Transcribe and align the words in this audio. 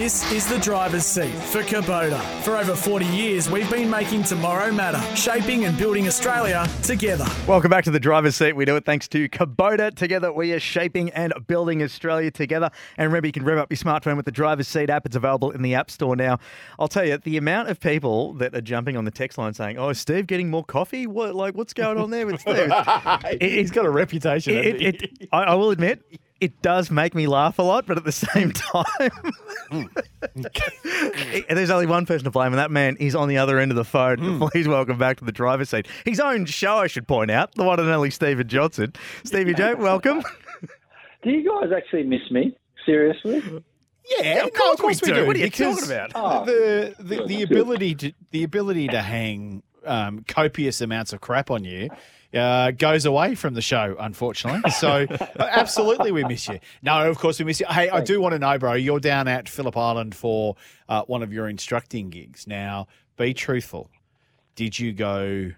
This 0.00 0.32
is 0.32 0.46
the 0.46 0.58
driver's 0.58 1.04
seat 1.04 1.28
for 1.28 1.60
Kubota. 1.62 2.18
For 2.40 2.56
over 2.56 2.74
40 2.74 3.04
years, 3.04 3.50
we've 3.50 3.70
been 3.70 3.90
making 3.90 4.22
tomorrow 4.22 4.72
matter, 4.72 4.98
shaping 5.14 5.66
and 5.66 5.76
building 5.76 6.06
Australia 6.08 6.66
together. 6.82 7.26
Welcome 7.46 7.68
back 7.68 7.84
to 7.84 7.90
the 7.90 8.00
driver's 8.00 8.34
seat. 8.34 8.56
We 8.56 8.64
do 8.64 8.76
it 8.76 8.86
thanks 8.86 9.08
to 9.08 9.28
Kubota. 9.28 9.94
Together, 9.94 10.32
we 10.32 10.54
are 10.54 10.58
shaping 10.58 11.10
and 11.10 11.34
building 11.46 11.82
Australia 11.82 12.30
together. 12.30 12.70
And 12.96 13.08
remember, 13.08 13.26
you 13.26 13.32
can 13.34 13.44
rev 13.44 13.58
up 13.58 13.70
your 13.70 13.76
smartphone 13.76 14.16
with 14.16 14.24
the 14.24 14.32
driver's 14.32 14.68
seat 14.68 14.88
app. 14.88 15.04
It's 15.04 15.16
available 15.16 15.50
in 15.50 15.60
the 15.60 15.74
App 15.74 15.90
Store 15.90 16.16
now. 16.16 16.38
I'll 16.78 16.88
tell 16.88 17.04
you, 17.04 17.18
the 17.18 17.36
amount 17.36 17.68
of 17.68 17.78
people 17.78 18.32
that 18.34 18.54
are 18.54 18.62
jumping 18.62 18.96
on 18.96 19.04
the 19.04 19.10
text 19.10 19.36
line 19.36 19.52
saying, 19.52 19.76
"Oh, 19.76 19.90
is 19.90 20.00
Steve 20.00 20.26
getting 20.26 20.48
more 20.48 20.64
coffee? 20.64 21.06
What 21.06 21.34
like 21.34 21.54
what's 21.54 21.74
going 21.74 21.98
on 21.98 22.08
there 22.08 22.26
with 22.26 22.40
Steve?" 22.40 22.72
He's 23.38 23.70
got 23.70 23.84
a 23.84 23.90
reputation. 23.90 24.54
It, 24.56 24.80
it, 24.80 25.02
it, 25.02 25.28
I, 25.30 25.42
I 25.42 25.54
will 25.56 25.72
admit, 25.72 26.02
it 26.40 26.62
does 26.62 26.90
make 26.90 27.14
me 27.14 27.26
laugh 27.26 27.58
a 27.58 27.62
lot, 27.62 27.86
but 27.86 27.96
at 27.96 28.04
the 28.04 28.12
same 28.12 28.52
hmm. 28.54 28.80
time, 28.90 29.32
hmm. 29.70 29.82
there's 31.54 31.70
only 31.70 31.86
one 31.86 32.06
person 32.06 32.24
to 32.24 32.30
blame, 32.30 32.52
and 32.52 32.58
that 32.58 32.70
man 32.70 32.96
is 32.96 33.14
on 33.14 33.28
the 33.28 33.38
other 33.38 33.58
end 33.58 33.70
of 33.70 33.76
the 33.76 33.84
phone. 33.84 34.18
Hmm. 34.18 34.42
Please 34.48 34.66
welcome 34.66 34.98
back 34.98 35.18
to 35.18 35.24
the 35.24 35.32
driver's 35.32 35.70
seat. 35.70 35.86
His 36.04 36.18
own 36.20 36.46
show, 36.46 36.78
I 36.78 36.86
should 36.86 37.06
point 37.06 37.30
out, 37.30 37.54
the 37.54 37.64
one 37.64 37.78
and 37.78 37.88
only 37.88 38.10
Steven 38.10 38.48
Johnson. 38.48 38.94
Stevie 39.24 39.54
J, 39.54 39.74
welcome. 39.74 40.22
Do 41.22 41.30
you 41.30 41.48
guys 41.48 41.70
actually 41.76 42.04
miss 42.04 42.30
me? 42.30 42.56
Seriously? 42.86 43.42
Yeah, 44.18 44.44
of 44.44 44.54
course 44.54 45.02
no, 45.02 45.12
we 45.12 45.20
do. 45.20 45.26
What 45.26 45.36
are 45.36 45.38
you 45.38 45.44
because 45.44 45.80
talking 45.80 45.94
about? 45.94 46.12
Oh. 46.14 46.44
The, 46.44 46.94
the 46.98 47.26
the 47.26 47.42
ability 47.42 47.94
to 47.96 48.12
the 48.30 48.42
ability 48.42 48.88
to 48.88 49.02
hang 49.02 49.62
um, 49.84 50.24
copious 50.26 50.80
amounts 50.80 51.12
of 51.12 51.20
crap 51.20 51.50
on 51.50 51.64
you 51.64 51.90
uh, 52.34 52.70
goes 52.70 53.06
away 53.06 53.34
from 53.34 53.54
the 53.54 53.62
show, 53.62 53.96
unfortunately. 53.98 54.70
So 54.70 55.06
absolutely, 55.38 56.12
we 56.12 56.24
miss 56.24 56.48
you. 56.48 56.60
No, 56.82 57.08
of 57.10 57.18
course 57.18 57.38
we 57.38 57.44
miss 57.44 57.60
you. 57.60 57.66
Hey, 57.66 57.90
I 57.90 58.00
do 58.00 58.20
want 58.20 58.32
to 58.32 58.38
know, 58.38 58.58
bro. 58.58 58.74
You're 58.74 59.00
down 59.00 59.28
at 59.28 59.48
Phillip 59.48 59.76
Island 59.76 60.14
for 60.14 60.56
uh, 60.88 61.02
one 61.02 61.22
of 61.22 61.32
your 61.32 61.48
instructing 61.48 62.10
gigs. 62.10 62.46
Now, 62.46 62.86
be 63.16 63.34
truthful. 63.34 63.90
Did 64.54 64.78
you 64.78 64.92
go 64.92 65.52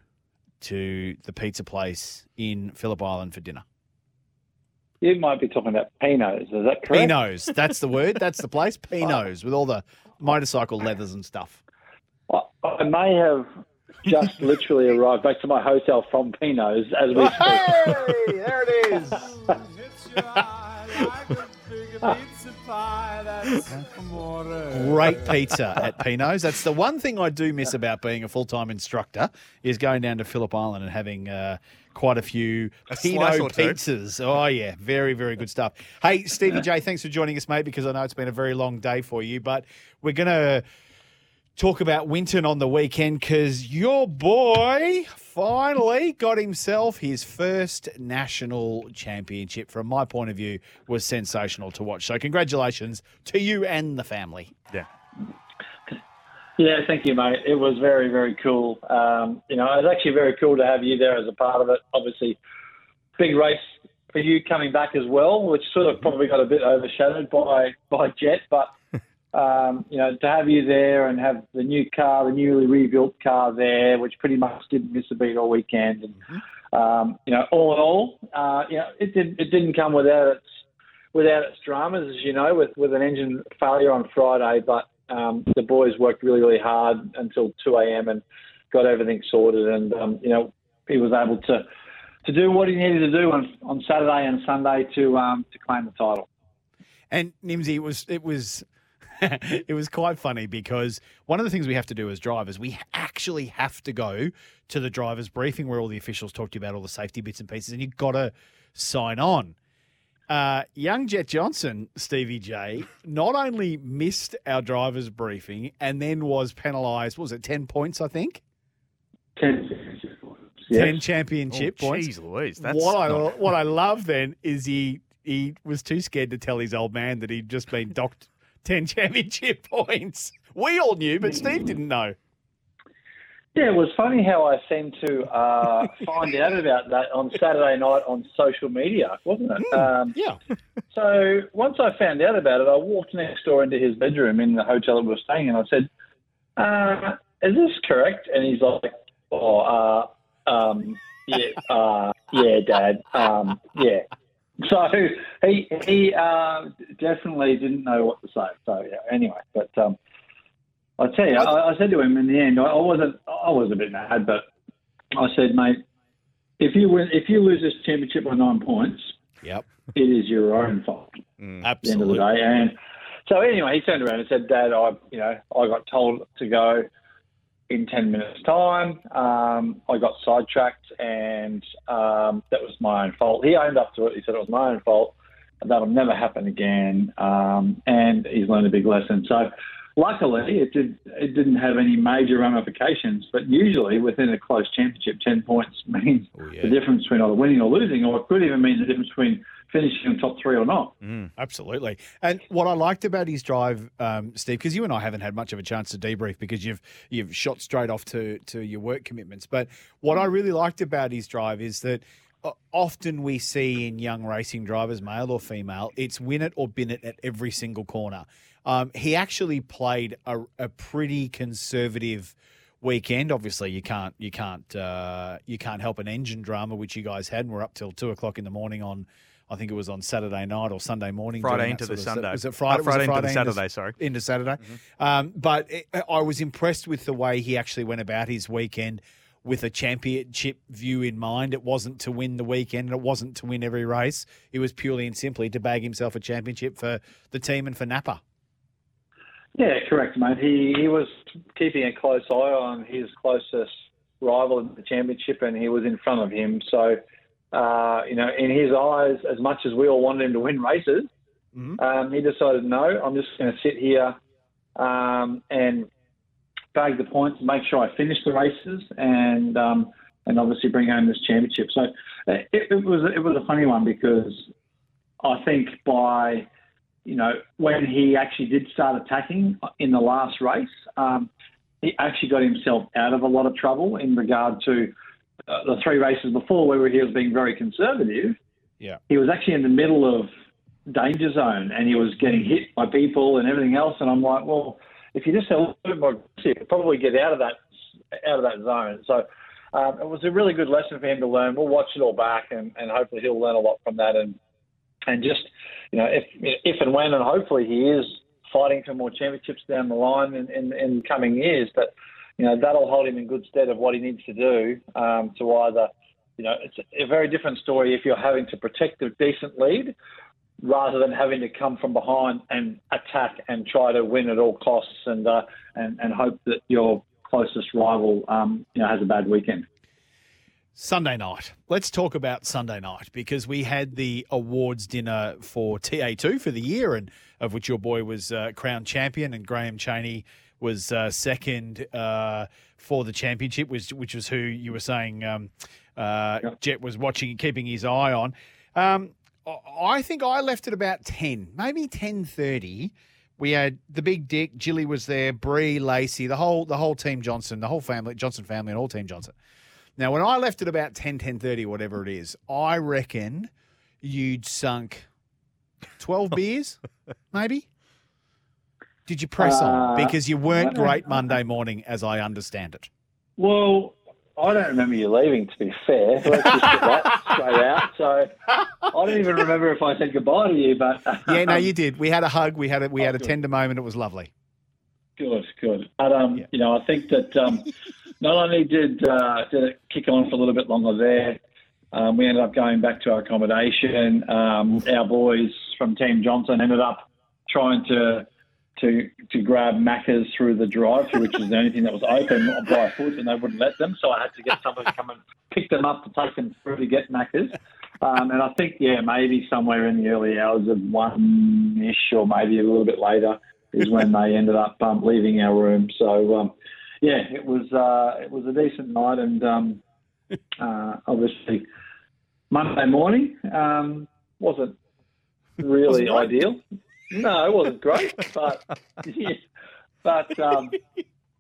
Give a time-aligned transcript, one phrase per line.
[0.61, 3.65] to the pizza place in Phillip Island for dinner?
[5.01, 6.93] You might be talking about Pinos, is that correct?
[6.93, 7.47] Pinos.
[7.47, 8.19] That's the word.
[8.21, 8.77] That's the place.
[8.91, 9.83] Pinos with all the
[10.21, 11.65] motorcycle leathers and stuff.
[12.33, 13.47] I, I may have
[14.05, 17.39] just literally arrived back to my hotel from Pinos as we speak.
[17.39, 19.13] Hey, there it is.
[24.89, 26.43] Great pizza at Pino's.
[26.43, 29.31] That's the one thing I do miss about being a full time instructor
[29.63, 31.59] is going down to Phillip Island and having uh,
[31.95, 33.63] quite a few A Pino slice two.
[33.63, 34.25] pizzas.
[34.25, 35.73] Oh yeah, very very good stuff.
[36.03, 37.65] Hey Stevie J, thanks for joining us, mate.
[37.65, 39.65] Because I know it's been a very long day for you, but
[40.03, 40.63] we're gonna
[41.57, 48.89] talk about Winton on the weekend because your boy finally got himself his first national
[48.93, 49.71] championship.
[49.71, 50.59] From my point of view,
[50.89, 52.07] was sensational to watch.
[52.07, 54.51] So congratulations to you and the family.
[54.73, 54.87] Yeah.
[56.59, 57.39] Yeah, thank you, mate.
[57.47, 58.79] It was very, very cool.
[58.91, 61.63] Um, you know, it was actually very cool to have you there as a part
[61.63, 61.81] of it.
[61.95, 62.39] Obviously,
[63.19, 63.59] big race
[64.13, 67.71] for you coming back as well, which sort of probably got a bit overshadowed by
[67.89, 68.41] by Jett.
[68.51, 68.69] But
[69.35, 73.15] um, you know, to have you there and have the new car, the newly rebuilt
[73.23, 76.15] car there, which pretty much didn't miss a beat all weekend, and
[76.73, 80.37] um, you know, all in all, uh, you know, it did it didn't come without
[80.37, 80.47] its
[81.13, 85.45] without its dramas, as you know, with with an engine failure on Friday, but um,
[85.57, 88.09] the boys worked really, really hard until 2 a.m.
[88.09, 88.23] and
[88.73, 89.69] got everything sorted.
[89.69, 90.53] And um, you know,
[90.89, 91.65] he was able to
[92.27, 95.59] to do what he needed to do on, on Saturday and Sunday to um, to
[95.59, 96.29] claim the title.
[97.11, 98.65] And Nimsy, it was it was
[99.69, 102.59] it was quite funny because one of the things we have to do as drivers,
[102.59, 104.31] we actually have to go
[104.69, 107.21] to the drivers' briefing where all the officials talk to you about all the safety
[107.21, 108.33] bits and pieces, and you've got to
[108.75, 109.55] sign on.
[110.29, 116.53] Uh, young Jett Johnson, Stevie J, not only missed our drivers' briefing and then was
[116.53, 117.43] penalised, was it?
[117.43, 118.43] Ten points, I think.
[120.73, 122.09] 10 championship Oh, points.
[122.09, 122.59] Jeez Louise.
[122.59, 126.39] That's what I not- what I love then is he he was too scared to
[126.39, 128.29] tell his old man that he'd just been docked
[128.65, 130.33] ten championship points.
[130.55, 132.15] We all knew, but Steve didn't know.
[133.55, 137.77] Yeah, it was funny how I seemed to uh, find out about that on Saturday
[137.79, 139.75] night on social media, wasn't it?
[139.75, 140.37] Um, Yeah.
[140.95, 144.55] So once I found out about it, I walked next door into his bedroom in
[144.55, 145.57] the hotel that we were staying in.
[145.57, 145.89] I said,
[146.59, 148.93] uh, "Is this correct?" And he's like,
[149.31, 150.07] "Oh, uh,
[150.51, 150.95] um,
[151.27, 154.01] yeah, uh, yeah, Dad, um, yeah."
[154.69, 154.87] So
[155.45, 156.67] he he uh,
[157.01, 158.49] definitely didn't know what to say.
[158.67, 159.97] So yeah, anyway, but um,
[160.99, 163.51] I tell you, I, I said to him in the end, I, I wasn't, I
[163.51, 164.45] was a bit mad, but
[165.17, 165.79] I said, mate,
[166.61, 169.01] if you win, if you lose this championship by nine points,
[169.43, 169.65] Yep.
[169.97, 171.11] it is your own fault
[171.65, 172.41] at the end of the day.
[172.41, 172.73] And
[173.29, 176.49] so anyway, he turned around and said, Dad, I, you know, I got told to
[176.49, 176.85] go
[177.73, 179.01] in 10 minutes time.
[179.15, 183.45] Um, I got sidetracked and um, that was my own fault.
[183.45, 184.15] He owned up to it.
[184.17, 185.15] He said it was my own fault.
[185.61, 187.13] and That'll never happen again.
[187.19, 189.25] Um, and he's learned a big lesson.
[189.29, 189.51] So
[189.97, 195.17] luckily it did, it didn't have any major ramifications, but usually within a close championship,
[195.21, 196.63] 10 points means yeah.
[196.63, 199.45] the difference between either winning or losing, or it could even mean the difference between
[199.73, 200.95] finishing in top three or not.
[201.39, 201.99] Absolutely.
[202.21, 205.35] And what I liked about his drive, um, Steve, because you and I haven't had
[205.35, 208.81] much of a chance to debrief because you've you've shot straight off to to your
[208.81, 209.47] work commitments.
[209.47, 209.69] But
[210.01, 212.03] what I really liked about his drive is that
[212.45, 216.69] uh, often we see in young racing drivers, male or female, it's win it or
[216.69, 218.27] bin it at every single corner.
[218.65, 222.35] Um, he actually played a, a pretty conservative
[222.81, 223.33] weekend.
[223.33, 227.29] Obviously, you can't you can't uh, you can't help an engine drama which you guys
[227.29, 227.47] had.
[227.47, 229.07] And we're up till two o'clock in the morning on
[229.51, 231.43] I think it was on Saturday night or Sunday morning.
[231.43, 232.33] Friday into that the sort of- Sunday.
[232.33, 232.81] Was it Friday?
[232.81, 233.93] Uh, Friday was it into the Friday Saturday, sorry.
[233.99, 234.57] Into Saturday.
[234.99, 239.03] Um, but it, I was impressed with the way he actually went about his weekend
[239.45, 241.53] with a championship view in mind.
[241.53, 244.25] It wasn't to win the weekend and it wasn't to win every race.
[244.53, 247.01] It was purely and simply to bag himself a championship for
[247.33, 248.23] the team and for Napa.
[249.59, 250.39] Yeah, correct, mate.
[250.39, 251.09] He he was
[251.57, 253.73] keeping a close eye on his closest
[254.21, 256.63] rival in the championship, and he was in front of him.
[256.71, 256.97] So,
[257.53, 260.61] uh, you know, in his eyes, as much as we all wanted him to win
[260.61, 261.05] races,
[261.57, 261.81] Mhm.
[261.83, 262.85] um, he decided no.
[263.03, 264.15] I'm just going to sit here
[264.77, 265.87] um, and
[266.75, 269.93] bag the points, make sure I finish the races, and um,
[270.27, 271.67] and obviously bring home this championship.
[271.73, 271.83] So
[272.29, 274.33] uh, it, it was it was a funny one because
[275.23, 276.47] I think by
[277.05, 281.29] you know, when he actually did start attacking in the last race, um,
[281.81, 284.93] he actually got himself out of a lot of trouble in regard to
[285.49, 288.35] uh, the three races before where he was being very conservative.
[288.79, 288.97] Yeah.
[289.09, 290.27] He was actually in the middle of
[290.93, 293.97] danger zone and he was getting hit by people and everything else.
[294.01, 294.79] And I'm like, well,
[295.15, 297.55] if you just had a little bit more aggressive, you'd probably get out of that
[298.29, 299.03] out of that zone.
[299.07, 299.25] So
[299.79, 301.55] um, it was a really good lesson for him to learn.
[301.55, 304.35] We'll watch it all back and, and hopefully he'll learn a lot from that and
[305.07, 305.41] and just
[305.91, 306.25] you know if
[306.65, 308.05] if and when and hopefully he is
[308.53, 311.95] fighting for more championships down the line in, in, in coming years, but
[312.43, 315.31] you know that'll hold him in good stead of what he needs to do um,
[315.39, 315.87] to either
[316.37, 319.95] you know it's a very different story if you're having to protect a decent lead
[320.61, 324.57] rather than having to come from behind and attack and try to win at all
[324.57, 325.43] costs and uh,
[325.77, 329.65] and and hope that your closest rival um, you know has a bad weekend.
[330.75, 331.53] Sunday night.
[331.69, 336.63] Let's talk about Sunday night because we had the awards dinner for TA2 for the
[336.63, 337.09] year, and
[337.39, 338.51] of which your boy was uh,
[338.85, 340.25] champion, and Graham Cheney
[340.63, 342.47] was uh, second uh,
[342.79, 345.51] for the championship, which which was who you were saying um,
[345.97, 348.35] uh, Jett was watching and keeping his eye on.
[348.75, 349.11] Um,
[349.47, 352.93] I- I think I left at about ten, maybe ten thirty.
[353.39, 357.23] We had the big Dick, Jilly was there, Bree, Lacey, the whole the whole team
[357.23, 359.35] Johnson, the whole family, Johnson family, and all team Johnson.
[359.99, 363.51] Now, when I left at about 10, 10.30, whatever it is, I reckon
[364.01, 365.05] you'd sunk
[365.99, 366.79] 12 beers,
[367.33, 367.69] maybe?
[369.07, 369.75] Did you press on?
[369.75, 372.89] Uh, Because you weren't great Monday morning, as I understand it.
[373.37, 373.95] Well,
[374.41, 375.47] I don't remember you leaving.
[375.49, 377.91] To be fair, let's just get that straight out.
[377.99, 381.73] So I don't even remember if I said goodbye to you, but Yeah, no, you
[381.83, 381.99] did.
[381.99, 382.57] We had a hug.
[382.57, 383.27] We had a, we Oh, had a good.
[383.29, 383.79] tender moment.
[383.79, 384.33] It was lovely.
[385.19, 385.91] Good, good.
[385.99, 386.47] But um, Yeah.
[386.53, 387.63] you know, I think that um,
[388.21, 391.39] not only did uh, did it kick on for a little bit longer there,
[391.93, 394.29] um, we ended up going back to our accommodation.
[394.31, 397.11] Um, our boys from Team Johnson ended up
[397.51, 398.27] trying to
[398.81, 402.47] to to grab Macca's through the drive-through, which was the only thing that was open
[402.69, 403.97] by foot, and they wouldn't let them.
[404.01, 405.21] So I had to get somebody to come and
[405.51, 407.53] pick them up to take them through to get Macca's.
[408.01, 412.59] Um, and I think, yeah, maybe somewhere in the early hours of one-ish or maybe
[412.59, 413.39] a little bit later
[413.73, 415.89] is when they ended up um, leaving our room.
[415.99, 416.53] So, um,
[417.01, 419.83] yeah, it was uh, it was a decent night, and um,
[420.61, 421.65] uh, obviously
[422.51, 424.09] Monday morning um,
[424.41, 424.77] wasn't
[425.59, 426.61] really ideal.
[427.13, 428.63] No, it wasn't great, but
[429.07, 429.31] yeah,
[430.03, 430.71] but um,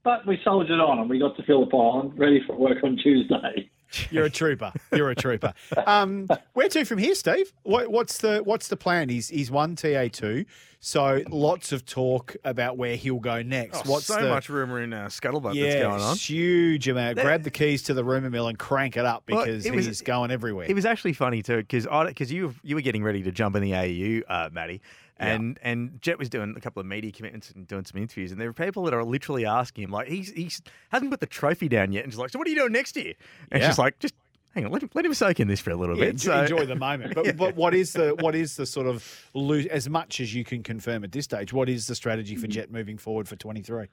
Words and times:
but 0.02 0.26
we 0.26 0.38
soldiered 0.44 0.80
on, 0.80 0.98
and 0.98 1.08
we 1.08 1.18
got 1.18 1.36
to 1.36 1.42
Phillip 1.42 1.72
Island 1.72 2.18
ready 2.18 2.42
for 2.46 2.56
work 2.56 2.78
on 2.84 2.96
Tuesday. 2.96 3.70
You're 4.10 4.24
a 4.24 4.30
trooper. 4.30 4.72
You're 4.92 5.10
a 5.10 5.14
trooper. 5.14 5.52
Um, 5.86 6.28
where 6.54 6.68
to 6.70 6.84
from 6.84 6.98
here, 6.98 7.14
Steve? 7.14 7.52
What, 7.62 7.88
what's 7.88 8.18
the 8.18 8.38
what's 8.38 8.68
the 8.68 8.76
plan? 8.76 9.08
He's 9.08 9.28
he's 9.28 9.50
won 9.50 9.76
TA 9.76 10.08
two, 10.10 10.44
so 10.80 11.22
lots 11.28 11.72
of 11.72 11.84
talk 11.84 12.34
about 12.44 12.76
where 12.78 12.96
he'll 12.96 13.20
go 13.20 13.42
next. 13.42 13.82
Oh, 13.86 13.90
what's 13.90 14.06
so 14.06 14.20
the, 14.20 14.28
much 14.28 14.48
rumour 14.48 14.80
in 14.82 14.92
uh, 14.92 15.06
Scuttlebutt 15.06 15.54
yeah, 15.54 15.64
that's 15.64 15.82
going 15.82 16.00
on. 16.00 16.16
huge 16.16 16.88
amount. 16.88 17.18
Grab 17.18 17.42
the 17.42 17.50
keys 17.50 17.82
to 17.84 17.94
the 17.94 18.04
rumour 18.04 18.30
mill 18.30 18.48
and 18.48 18.58
crank 18.58 18.96
it 18.96 19.04
up 19.04 19.24
Well, 19.28 19.44
because 19.44 19.66
it 19.66 19.74
was- 19.74 19.86
he's 19.86 20.00
going 20.00 20.30
everywhere. 20.30 20.66
It 20.68 20.74
was 20.74 20.86
actually 20.86 21.12
funny 21.12 21.42
too 21.42 21.58
because 21.58 21.86
because 21.86 22.32
you 22.32 22.54
you 22.62 22.74
were 22.76 22.82
getting 22.82 23.02
ready 23.02 23.22
to 23.22 23.32
jump 23.32 23.56
in 23.56 23.62
the 23.62 23.74
AU, 23.74 24.22
uh, 24.32 24.48
Matty, 24.52 24.80
and 25.22 25.58
and 25.62 26.02
Jett 26.02 26.18
was 26.18 26.28
doing 26.28 26.54
a 26.56 26.60
couple 26.60 26.80
of 26.80 26.86
media 26.86 27.12
commitments 27.12 27.50
and 27.50 27.66
doing 27.66 27.84
some 27.84 28.00
interviews, 28.00 28.32
and 28.32 28.40
there 28.40 28.48
were 28.48 28.52
people 28.52 28.82
that 28.84 28.94
are 28.94 29.04
literally 29.04 29.46
asking 29.46 29.84
him 29.84 29.90
like 29.90 30.08
he's 30.08 30.30
he's 30.32 30.62
hasn't 30.90 31.10
put 31.10 31.20
the 31.20 31.26
trophy 31.26 31.68
down 31.68 31.92
yet, 31.92 32.04
and 32.04 32.12
just 32.12 32.20
like, 32.20 32.30
so 32.30 32.38
what 32.38 32.46
are 32.46 32.50
you 32.50 32.56
doing 32.56 32.72
next 32.72 32.96
year? 32.96 33.14
And 33.50 33.60
Yeah. 33.62 33.68
she's 33.68 33.78
like, 33.78 33.98
just 33.98 34.14
hang 34.54 34.64
on, 34.66 34.70
let 34.72 34.82
him 34.82 34.90
let 34.94 35.04
him 35.04 35.14
soak 35.14 35.40
in 35.40 35.48
this 35.48 35.60
for 35.60 35.70
a 35.70 35.76
little 35.76 35.96
yeah, 35.96 36.04
bit. 36.06 36.10
enjoy, 36.10 36.32
So- 36.32 36.40
enjoy 36.42 36.66
the 36.66 36.76
moment. 36.76 37.14
But 37.22 37.36
but 37.36 37.56
what 37.56 37.74
is 37.74 37.92
the 37.92 38.14
what 38.20 38.34
is 38.34 38.56
the 38.56 38.66
sort 38.66 38.86
of 38.86 39.26
lo- 39.34 39.64
as 39.70 39.88
much 39.88 40.20
as 40.20 40.34
you 40.34 40.44
can 40.44 40.62
confirm 40.62 41.04
at 41.04 41.12
this 41.12 41.24
stage? 41.24 41.52
What 41.52 41.68
is 41.68 41.86
the 41.86 41.94
strategy 41.94 42.34
for 42.36 42.42
mm-hmm. 42.42 42.52
Jett 42.52 42.70
moving 42.70 42.98
forward 42.98 43.28
for 43.28 43.36
twenty 43.36 43.62
three? 43.62 43.86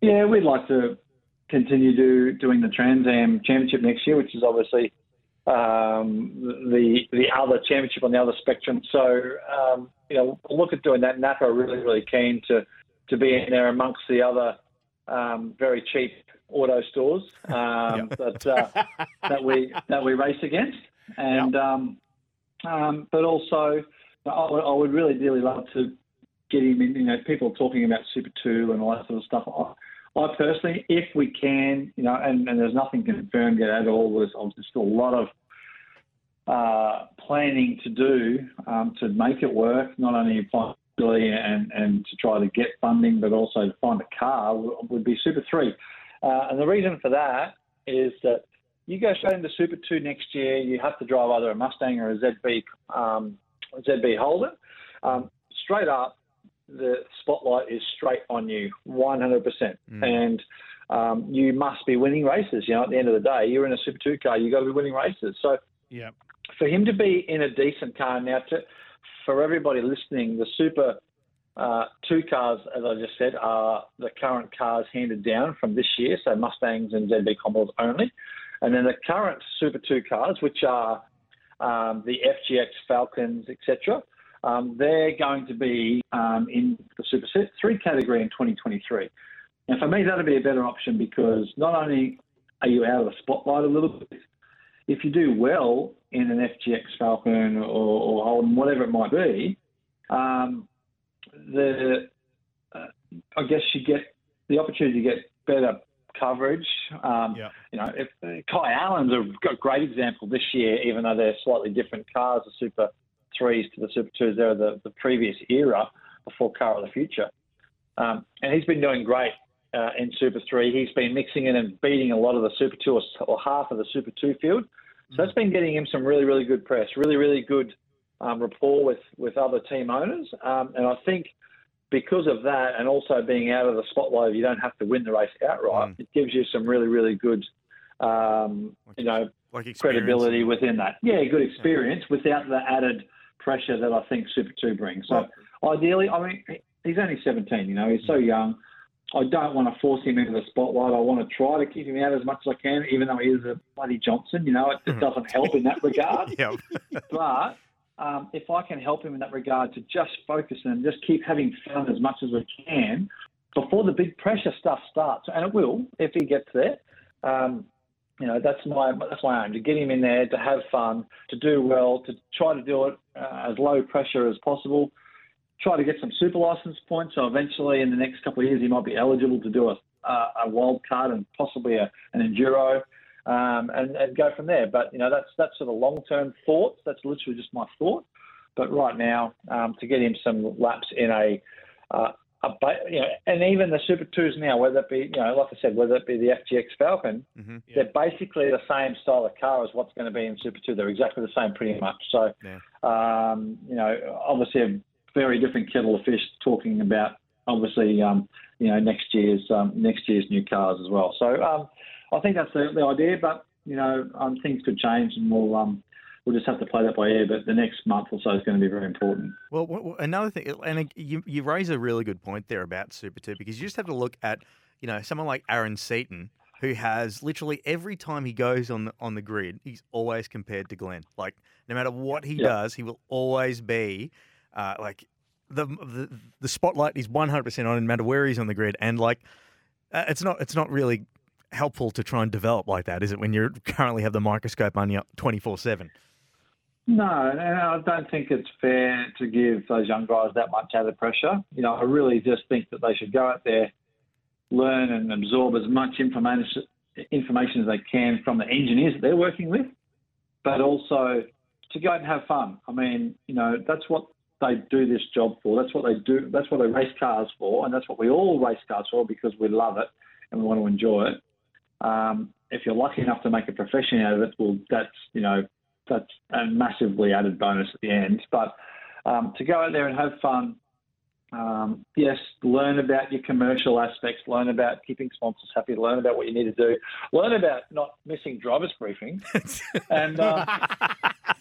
Yeah, 0.00 0.24
we'd 0.26 0.44
like 0.44 0.68
to 0.68 0.96
continue 1.48 1.96
do, 1.96 2.32
doing 2.32 2.60
the 2.60 2.68
Trans 2.68 3.06
Am 3.06 3.40
Championship 3.44 3.82
next 3.82 4.06
year, 4.06 4.16
which 4.16 4.34
is 4.34 4.42
obviously 4.46 4.92
um, 5.48 6.32
the 6.70 7.00
the 7.12 7.26
other 7.36 7.58
championship 7.66 8.04
on 8.04 8.12
the 8.12 8.20
other 8.20 8.34
spectrum. 8.40 8.82
So 8.92 9.20
um, 9.50 9.90
you 10.08 10.16
know, 10.16 10.38
look 10.50 10.72
at 10.72 10.82
doing 10.82 11.00
that. 11.00 11.18
Napa 11.18 11.44
are 11.44 11.52
really 11.52 11.78
really 11.78 12.04
keen 12.10 12.42
to 12.48 12.66
to 13.08 13.16
be 13.16 13.34
in 13.34 13.50
there 13.50 13.68
amongst 13.68 14.00
the 14.08 14.22
other 14.22 14.56
um, 15.08 15.54
very 15.58 15.82
cheap 15.92 16.12
auto 16.50 16.82
stores 16.90 17.22
um, 17.48 18.08
that 18.18 18.46
uh, 18.46 18.84
that 19.28 19.42
we 19.42 19.72
that 19.88 20.04
we 20.04 20.14
race 20.14 20.42
against, 20.42 20.78
and 21.16 21.56
um, 21.56 21.96
um, 22.66 23.06
but 23.10 23.24
also 23.24 23.82
I 24.26 24.50
would, 24.50 24.64
I 24.64 24.72
would 24.72 24.92
really 24.92 25.14
dearly 25.14 25.40
love 25.40 25.64
to 25.74 25.92
get 26.50 26.62
him 26.62 26.82
in. 26.82 26.94
You 26.94 27.04
know, 27.04 27.16
people 27.26 27.50
talking 27.52 27.84
about 27.84 28.00
Super 28.12 28.30
Two 28.42 28.72
and 28.72 28.82
all 28.82 28.90
that 28.92 29.06
sort 29.06 29.18
of 29.18 29.24
stuff. 29.24 29.44
I, 29.46 30.20
I 30.20 30.34
personally, 30.36 30.84
if 30.88 31.04
we 31.14 31.30
can, 31.30 31.92
you 31.96 32.02
know, 32.02 32.18
and, 32.20 32.48
and 32.48 32.58
there's 32.58 32.74
nothing 32.74 33.04
confirmed 33.04 33.60
yet 33.60 33.70
at 33.70 33.86
all. 33.86 34.18
There's 34.18 34.32
obviously 34.36 34.64
still 34.68 34.82
a 34.82 34.84
lot 34.84 35.14
of 35.14 35.28
uh, 36.48 37.06
planning 37.26 37.78
to 37.84 37.90
do 37.90 38.38
um, 38.66 38.94
to 39.00 39.08
make 39.08 39.42
it 39.42 39.52
work. 39.52 39.98
Not 39.98 40.14
only 40.14 40.48
financially 40.50 41.30
and 41.30 41.70
and 41.74 42.06
to 42.06 42.16
try 42.16 42.38
to 42.40 42.46
get 42.48 42.68
funding, 42.80 43.20
but 43.20 43.32
also 43.32 43.66
to 43.66 43.74
find 43.80 44.00
a 44.00 44.18
car 44.18 44.56
would, 44.56 45.04
be 45.04 45.18
Super 45.22 45.44
Three. 45.50 45.74
Uh, 46.22 46.48
and 46.50 46.58
the 46.58 46.66
reason 46.66 46.98
for 47.00 47.10
that 47.10 47.54
is 47.86 48.12
that 48.22 48.44
you 48.86 48.98
go 48.98 49.12
straight 49.18 49.34
into 49.34 49.50
Super 49.56 49.76
2 49.88 50.00
next 50.00 50.34
year, 50.34 50.56
you 50.56 50.80
have 50.82 50.98
to 50.98 51.04
drive 51.04 51.30
either 51.30 51.50
a 51.50 51.54
Mustang 51.54 52.00
or 52.00 52.10
a 52.10 52.18
ZB, 52.18 52.64
um, 52.94 53.36
ZB 53.86 54.18
Holden. 54.18 54.52
Um, 55.02 55.30
straight 55.62 55.88
up, 55.88 56.16
the 56.68 56.94
spotlight 57.20 57.70
is 57.70 57.82
straight 57.96 58.20
on 58.30 58.48
you, 58.48 58.70
100%. 58.88 59.42
Mm. 59.92 60.02
And 60.02 60.42
um, 60.88 61.26
you 61.30 61.52
must 61.52 61.84
be 61.86 61.96
winning 61.96 62.24
races. 62.24 62.64
You 62.66 62.74
know, 62.74 62.84
at 62.84 62.90
the 62.90 62.96
end 62.96 63.08
of 63.08 63.14
the 63.14 63.20
day, 63.20 63.46
you're 63.46 63.66
in 63.66 63.74
a 63.74 63.78
Super 63.84 63.98
2 64.02 64.18
car, 64.22 64.38
you've 64.38 64.52
got 64.52 64.60
to 64.60 64.66
be 64.66 64.72
winning 64.72 64.94
races. 64.94 65.36
So 65.42 65.58
yeah. 65.90 66.10
For 66.58 66.66
him 66.66 66.84
to 66.84 66.92
be 66.92 67.24
in 67.28 67.42
a 67.42 67.50
decent 67.50 67.96
car 67.96 68.20
now, 68.20 68.38
to, 68.50 68.58
for 69.24 69.42
everybody 69.42 69.82
listening, 69.82 70.38
the 70.38 70.46
Super 70.56 70.98
uh, 71.56 71.86
two 72.08 72.22
cars, 72.30 72.60
as 72.76 72.84
I 72.84 72.94
just 72.94 73.18
said, 73.18 73.34
are 73.34 73.84
the 73.98 74.10
current 74.20 74.56
cars 74.56 74.86
handed 74.92 75.24
down 75.24 75.56
from 75.60 75.74
this 75.74 75.86
year, 75.98 76.16
so 76.24 76.36
Mustangs 76.36 76.92
and 76.94 77.10
ZB 77.10 77.34
Commodores 77.42 77.70
only. 77.78 78.12
And 78.62 78.74
then 78.74 78.84
the 78.84 78.94
current 79.06 79.42
Super 79.58 79.78
2 79.78 80.02
cars, 80.08 80.38
which 80.40 80.58
are 80.66 81.02
um, 81.60 82.02
the 82.06 82.18
FGX 82.24 82.66
Falcons, 82.86 83.46
etc., 83.48 84.02
um, 84.44 84.76
they're 84.78 85.16
going 85.18 85.46
to 85.48 85.54
be 85.54 86.00
um, 86.12 86.46
in 86.52 86.78
the 86.96 87.04
Super 87.10 87.26
3 87.60 87.78
category 87.78 88.22
in 88.22 88.28
2023. 88.28 89.08
And 89.66 89.78
for 89.80 89.88
me, 89.88 90.04
that'd 90.04 90.24
be 90.24 90.36
a 90.36 90.40
better 90.40 90.64
option 90.64 90.96
because 90.96 91.52
not 91.56 91.74
only 91.74 92.20
are 92.62 92.68
you 92.68 92.84
out 92.84 93.00
of 93.00 93.06
the 93.06 93.12
spotlight 93.18 93.64
a 93.64 93.68
little 93.68 93.88
bit, 93.88 94.20
if 94.88 95.04
you 95.04 95.10
do 95.10 95.34
well 95.38 95.92
in 96.10 96.30
an 96.30 96.38
FGX 96.38 96.80
Falcon 96.98 97.58
or, 97.58 97.62
or 97.62 98.24
Holden, 98.24 98.56
whatever 98.56 98.84
it 98.84 98.90
might 98.90 99.10
be, 99.10 99.56
um, 100.10 100.66
the 101.32 102.08
uh, 102.74 102.86
I 103.36 103.42
guess 103.42 103.60
you 103.74 103.84
get 103.84 104.14
the 104.48 104.58
opportunity 104.58 105.02
to 105.02 105.08
get 105.08 105.18
better 105.46 105.78
coverage. 106.18 106.66
Um, 107.04 107.36
yeah. 107.38 107.48
You 107.72 107.78
know, 107.78 107.92
if, 107.94 108.08
uh, 108.22 108.42
Kai 108.50 108.72
Allen's 108.72 109.12
a 109.12 109.56
great 109.56 109.82
example 109.82 110.26
this 110.26 110.42
year, 110.52 110.82
even 110.82 111.04
though 111.04 111.16
they're 111.16 111.36
slightly 111.44 111.70
different 111.70 112.06
cars, 112.12 112.42
the 112.44 112.52
Super 112.58 112.88
Threes 113.36 113.66
to 113.74 113.82
the 113.82 113.88
Super 113.94 114.10
Twos. 114.18 114.36
They're 114.36 114.54
the, 114.54 114.80
the 114.84 114.90
previous 114.90 115.36
era 115.50 115.88
before 116.24 116.52
Car 116.52 116.78
of 116.78 116.84
the 116.84 116.90
Future, 116.90 117.28
um, 117.98 118.24
and 118.42 118.54
he's 118.54 118.64
been 118.64 118.80
doing 118.80 119.04
great 119.04 119.32
uh, 119.74 119.90
in 119.98 120.10
Super 120.18 120.40
Three. 120.48 120.72
He's 120.72 120.94
been 120.94 121.14
mixing 121.14 121.46
in 121.46 121.56
and 121.56 121.80
beating 121.80 122.12
a 122.12 122.16
lot 122.16 122.34
of 122.34 122.42
the 122.42 122.50
Super 122.58 122.76
Two 122.84 122.94
or, 122.94 123.02
or 123.26 123.38
half 123.44 123.70
of 123.70 123.78
the 123.78 123.86
Super 123.92 124.10
Two 124.20 124.34
field. 124.40 124.64
So 125.10 125.22
that's 125.22 125.32
been 125.32 125.50
getting 125.50 125.74
him 125.74 125.86
some 125.90 126.04
really, 126.04 126.24
really 126.24 126.44
good 126.44 126.64
press, 126.64 126.86
really, 126.96 127.16
really 127.16 127.40
good 127.40 127.72
um, 128.20 128.40
rapport 128.42 128.84
with, 128.84 128.98
with 129.16 129.38
other 129.38 129.60
team 129.60 129.90
owners. 129.90 130.28
Um, 130.44 130.74
and 130.76 130.86
I 130.86 130.94
think 131.06 131.26
because 131.90 132.26
of 132.26 132.42
that, 132.42 132.72
and 132.78 132.86
also 132.86 133.22
being 133.22 133.50
out 133.50 133.66
of 133.66 133.76
the 133.76 133.84
spotlight, 133.90 134.34
you 134.34 134.42
don't 134.42 134.58
have 134.58 134.76
to 134.78 134.84
win 134.84 135.04
the 135.04 135.12
race 135.12 135.30
outright. 135.48 135.96
Mm. 135.96 136.00
It 136.00 136.08
gives 136.14 136.34
you 136.34 136.44
some 136.52 136.66
really, 136.66 136.88
really 136.88 137.14
good, 137.14 137.42
um, 138.00 138.76
you 138.96 139.04
know, 139.04 139.28
like 139.52 139.78
credibility 139.78 140.44
within 140.44 140.76
that. 140.76 140.96
Yeah, 141.02 141.24
good 141.24 141.42
experience 141.42 142.04
yeah. 142.10 142.16
without 142.16 142.48
the 142.48 142.60
added 142.68 143.04
pressure 143.38 143.80
that 143.80 143.92
I 143.92 144.04
think 144.08 144.26
Super 144.34 144.52
Two 144.60 144.74
brings. 144.74 145.06
So 145.08 145.26
well, 145.62 145.72
ideally, 145.78 146.08
I 146.10 146.20
mean, 146.20 146.44
he's 146.84 146.98
only 146.98 147.18
17. 147.24 147.66
You 147.66 147.74
know, 147.74 147.88
he's 147.88 148.06
so 148.06 148.14
mm. 148.14 148.26
young. 148.26 148.56
I 149.14 149.24
don't 149.24 149.54
want 149.54 149.72
to 149.72 149.80
force 149.80 150.04
him 150.04 150.18
into 150.18 150.32
the 150.32 150.42
spotlight. 150.48 150.92
I 150.92 150.98
want 150.98 151.26
to 151.26 151.34
try 151.34 151.64
to 151.64 151.70
keep 151.70 151.86
him 151.86 151.96
out 152.02 152.12
as 152.12 152.24
much 152.26 152.38
as 152.46 152.54
I 152.54 152.62
can, 152.62 152.84
even 152.90 153.08
though 153.08 153.16
he 153.16 153.28
is 153.28 153.44
a 153.44 153.58
bloody 153.74 153.98
Johnson. 153.98 154.44
You 154.46 154.52
know, 154.52 154.70
it 154.70 154.78
just 154.86 155.00
doesn't 155.00 155.30
help 155.30 155.54
in 155.54 155.62
that 155.62 155.82
regard. 155.82 156.36
but 157.10 157.56
um, 157.98 158.28
if 158.34 158.50
I 158.50 158.62
can 158.62 158.78
help 158.78 159.04
him 159.04 159.14
in 159.14 159.20
that 159.20 159.32
regard 159.32 159.72
to 159.74 159.80
just 159.80 160.10
focus 160.26 160.58
and 160.64 160.84
just 160.84 160.98
keep 161.06 161.24
having 161.24 161.54
fun 161.66 161.90
as 161.90 162.00
much 162.00 162.16
as 162.22 162.30
we 162.30 162.46
can 162.66 163.08
before 163.54 163.82
the 163.84 163.92
big 163.92 164.16
pressure 164.18 164.52
stuff 164.60 164.78
starts, 164.90 165.26
and 165.34 165.46
it 165.46 165.54
will 165.54 165.86
if 165.98 166.10
he 166.14 166.26
gets 166.26 166.48
there. 166.52 166.78
Um, 167.22 167.64
you 168.20 168.26
know, 168.26 168.40
that's 168.42 168.64
my 168.66 168.92
that's 169.08 169.22
my 169.22 169.46
aim 169.46 169.52
to 169.52 169.60
get 169.60 169.76
him 169.76 169.90
in 169.90 170.00
there, 170.00 170.26
to 170.26 170.36
have 170.36 170.60
fun, 170.70 171.06
to 171.30 171.36
do 171.36 171.62
well, 171.62 172.02
to 172.06 172.12
try 172.36 172.54
to 172.54 172.62
do 172.62 172.86
it 172.86 172.98
uh, 173.16 173.50
as 173.50 173.58
low 173.58 173.82
pressure 173.82 174.28
as 174.28 174.36
possible. 174.44 174.90
Try 175.60 175.76
to 175.76 175.84
get 175.84 175.96
some 176.00 176.12
super 176.18 176.38
license 176.38 176.76
points, 176.88 177.14
so 177.14 177.26
eventually 177.26 177.80
in 177.80 177.90
the 177.90 177.96
next 177.96 178.22
couple 178.22 178.42
of 178.42 178.48
years 178.48 178.60
he 178.60 178.68
might 178.68 178.84
be 178.84 178.96
eligible 178.96 179.40
to 179.40 179.50
do 179.50 179.70
a 179.70 179.76
a 180.44 180.48
wild 180.48 180.80
card 180.88 181.10
and 181.10 181.26
possibly 181.36 181.74
a, 181.76 181.90
an 182.14 182.20
enduro 182.20 182.82
um, 183.26 183.70
and, 183.74 183.94
and 183.96 184.16
go 184.16 184.30
from 184.36 184.46
there. 184.46 184.66
But 184.66 184.92
you 184.92 184.98
know, 184.98 185.10
that's 185.10 185.28
that's 185.36 185.56
sort 185.58 185.70
of 185.70 185.76
long 185.76 186.02
term 186.08 186.34
thoughts. 186.46 186.80
That's 186.84 187.00
literally 187.04 187.38
just 187.38 187.52
my 187.52 187.66
thought. 187.78 188.04
But 188.56 188.72
right 188.72 188.96
now, 188.96 189.34
um, 189.50 189.76
to 189.80 189.86
get 189.86 190.00
him 190.00 190.16
some 190.24 190.58
laps 190.58 190.88
in 190.96 191.10
a, 191.10 191.40
uh, 191.92 192.08
a 192.42 192.48
you 192.90 193.00
know, 193.00 193.06
and 193.26 193.42
even 193.42 193.70
the 193.70 193.78
Super 193.86 194.04
Twos 194.04 194.34
now, 194.36 194.56
whether 194.56 194.80
it 194.80 194.88
be 194.88 195.10
you 195.14 195.22
know, 195.22 195.36
like 195.36 195.48
I 195.52 195.60
said, 195.60 195.76
whether 195.76 195.94
it 195.96 196.06
be 196.06 196.16
the 196.16 196.28
FGX 196.28 196.64
Falcon, 196.78 197.24
mm-hmm, 197.38 197.58
yeah. 197.68 197.82
they're 197.84 198.08
basically 198.10 198.50
the 198.50 198.58
same 198.68 198.96
style 199.02 199.26
of 199.26 199.32
car 199.38 199.62
as 199.62 199.70
what's 199.74 199.92
going 199.94 200.12
to 200.12 200.18
be 200.18 200.26
in 200.26 200.36
Super 200.42 200.58
Two. 200.64 200.74
They're 200.74 200.88
exactly 200.88 201.24
the 201.24 201.32
same, 201.40 201.54
pretty 201.54 201.78
much. 201.78 201.96
So, 202.10 202.32
yeah. 202.42 202.58
um, 202.82 203.58
you 203.68 203.76
know, 203.76 204.20
obviously 204.26 204.62
a 204.62 204.80
very 205.14 205.40
different 205.40 205.72
kettle 205.72 205.96
of 205.96 206.04
fish 206.04 206.20
talking 206.42 206.80
about 206.80 207.12
obviously 207.46 208.02
um, 208.02 208.28
you 208.58 208.68
know 208.68 208.78
next 208.78 209.14
year's 209.14 209.42
um, 209.50 209.72
next 209.74 210.08
year's 210.08 210.24
new 210.30 210.44
cars 210.44 210.78
as 210.84 210.90
well. 210.90 211.14
So 211.18 211.42
um, 211.42 211.68
I 212.12 212.20
think 212.20 212.36
that's 212.36 212.52
the, 212.52 212.68
the 212.74 212.84
idea, 212.84 213.18
but 213.20 213.46
you 213.68 213.76
know, 213.76 214.08
um, 214.14 214.38
things 214.42 214.62
could 214.64 214.78
change, 214.78 215.12
and 215.16 215.30
we'll 215.30 215.54
um, 215.54 215.82
we'll 216.24 216.34
just 216.34 216.46
have 216.46 216.58
to 216.58 216.66
play 216.66 216.82
that 216.84 216.96
by 216.96 217.08
ear. 217.08 217.26
But 217.28 217.44
the 217.46 217.52
next 217.52 217.86
month 217.86 218.08
or 218.10 218.18
so 218.24 218.30
is 218.30 218.42
going 218.44 218.58
to 218.58 218.64
be 218.64 218.70
very 218.70 218.86
important. 218.86 219.34
Well, 219.50 219.94
another 219.98 220.30
thing, 220.30 220.54
and 220.64 220.90
you 220.96 221.22
you 221.26 221.42
raise 221.42 221.68
a 221.68 221.78
really 221.78 222.02
good 222.02 222.22
point 222.22 222.48
there 222.48 222.62
about 222.62 222.94
Super 222.94 223.20
Two 223.20 223.34
because 223.36 223.60
you 223.60 223.66
just 223.66 223.76
have 223.76 223.86
to 223.86 223.94
look 223.94 224.16
at 224.22 224.38
you 224.80 224.86
know 224.86 225.02
someone 225.02 225.26
like 225.26 225.44
Aaron 225.50 225.76
Seton, 225.76 226.30
Who 226.62 226.72
has 226.72 227.22
literally 227.22 227.60
every 227.66 227.96
time 227.96 228.24
he 228.24 228.32
goes 228.32 228.70
on 228.70 228.86
the 228.86 228.94
on 229.00 229.14
the 229.14 229.22
grid, 229.22 229.60
he's 229.64 229.82
always 229.92 230.28
compared 230.28 230.70
to 230.70 230.76
Glenn. 230.76 231.02
Like 231.18 231.34
no 231.68 231.74
matter 231.74 231.90
what 231.90 232.24
he 232.24 232.36
does, 232.36 232.72
he 232.72 232.82
will 232.82 233.00
always 233.08 233.60
be 233.60 234.10
uh, 234.54 234.74
like 234.78 235.04
the, 235.50 235.66
the 235.66 236.08
the 236.40 236.48
spotlight 236.48 236.96
is 236.96 237.08
one 237.08 237.28
hundred 237.28 237.44
percent 237.44 237.68
on, 237.68 237.76
no 237.76 237.86
matter 237.86 238.04
where 238.04 238.26
he's 238.26 238.38
on 238.38 238.46
the 238.46 238.54
grid. 238.54 238.76
And 238.80 238.98
like, 238.98 239.20
uh, 239.92 240.04
it's 240.08 240.22
not 240.22 240.40
it's 240.40 240.54
not 240.54 240.70
really 240.70 241.06
helpful 241.52 241.90
to 241.92 242.04
try 242.04 242.22
and 242.22 242.30
develop 242.30 242.68
like 242.68 242.84
that, 242.86 243.02
is 243.02 243.12
it? 243.12 243.18
When 243.18 243.32
you 243.32 243.50
currently 243.64 244.02
have 244.02 244.12
the 244.12 244.20
microscope 244.20 244.76
on 244.76 244.90
you 244.90 245.02
twenty 245.16 245.38
four 245.38 245.56
seven. 245.58 245.90
No, 246.86 247.04
and 247.04 247.38
I 247.38 247.78
don't 247.84 248.10
think 248.10 248.30
it's 248.30 248.48
fair 248.62 249.12
to 249.18 249.26
give 249.26 249.68
those 249.68 249.86
young 249.86 250.06
guys 250.06 250.30
that 250.34 250.50
much 250.50 250.72
added 250.74 250.96
pressure. 250.96 251.44
You 251.54 251.62
know, 251.62 251.74
I 251.74 251.82
really 251.82 252.20
just 252.20 252.42
think 252.48 252.70
that 252.70 252.80
they 252.80 252.94
should 252.94 253.12
go 253.12 253.26
out 253.26 253.44
there, 253.44 253.70
learn 254.50 254.90
and 254.92 255.12
absorb 255.12 255.54
as 255.56 255.68
much 255.68 256.00
information 256.00 256.62
information 257.12 257.60
as 257.60 257.66
they 257.66 257.78
can 257.92 258.20
from 258.24 258.38
the 258.38 258.44
engineers 258.44 258.94
that 258.94 259.02
they're 259.02 259.16
working 259.16 259.50
with, 259.50 259.66
but 260.42 260.60
also 260.60 261.22
to 261.72 261.80
go 261.80 261.90
out 261.90 261.98
and 261.98 262.06
have 262.06 262.22
fun. 262.26 262.58
I 262.66 262.72
mean, 262.72 263.14
you 263.26 263.34
know, 263.34 263.56
that's 263.68 263.88
what 263.88 264.06
they 264.40 264.62
do 264.70 264.86
this 264.86 265.02
job 265.14 265.36
for. 265.42 265.60
That's 265.60 265.74
what 265.74 265.84
they 265.84 265.94
do. 265.94 266.28
That's 266.30 266.50
what 266.50 266.58
they 266.58 266.66
race 266.66 266.92
cars 266.98 267.28
for, 267.38 267.64
and 267.64 267.74
that's 267.74 267.88
what 267.88 267.98
we 267.98 268.08
all 268.08 268.38
race 268.44 268.58
cars 268.68 268.86
for 268.90 269.06
because 269.06 269.32
we 269.38 269.48
love 269.48 269.78
it 269.78 269.88
and 270.30 270.40
we 270.40 270.46
want 270.46 270.60
to 270.60 270.66
enjoy 270.66 271.08
it. 271.08 271.22
Um, 271.80 272.32
if 272.50 272.62
you're 272.64 272.74
lucky 272.74 273.02
enough 273.02 273.22
to 273.22 273.30
make 273.30 273.48
a 273.48 273.52
profession 273.52 274.00
out 274.00 274.14
of 274.14 274.22
it, 274.22 274.34
well, 274.38 274.58
that's 274.70 274.88
you 275.12 275.20
know 275.20 275.46
that's 275.88 276.10
a 276.30 276.46
massively 276.46 277.12
added 277.12 277.38
bonus 277.38 277.68
at 277.74 277.80
the 277.80 277.90
end. 277.90 278.22
But 278.30 278.56
um, 279.04 279.34
to 279.38 279.44
go 279.44 279.54
out 279.62 279.72
there 279.72 279.88
and 279.88 279.98
have 279.98 280.20
fun, 280.20 280.56
um, 281.32 281.84
yes, 281.96 282.16
learn 282.42 282.78
about 282.78 283.12
your 283.12 283.22
commercial 283.22 283.80
aspects, 283.80 284.22
learn 284.26 284.48
about 284.48 284.84
keeping 284.86 285.10
sponsors 285.14 285.50
happy, 285.54 285.74
learn 285.74 285.98
about 285.98 286.16
what 286.16 286.26
you 286.26 286.32
need 286.32 286.44
to 286.44 286.52
do, 286.52 286.76
learn 287.12 287.32
about 287.32 287.62
not 287.70 287.96
missing 288.06 288.38
drivers 288.38 288.72
briefing, 288.78 289.22
and 289.90 290.20
um, 290.20 290.46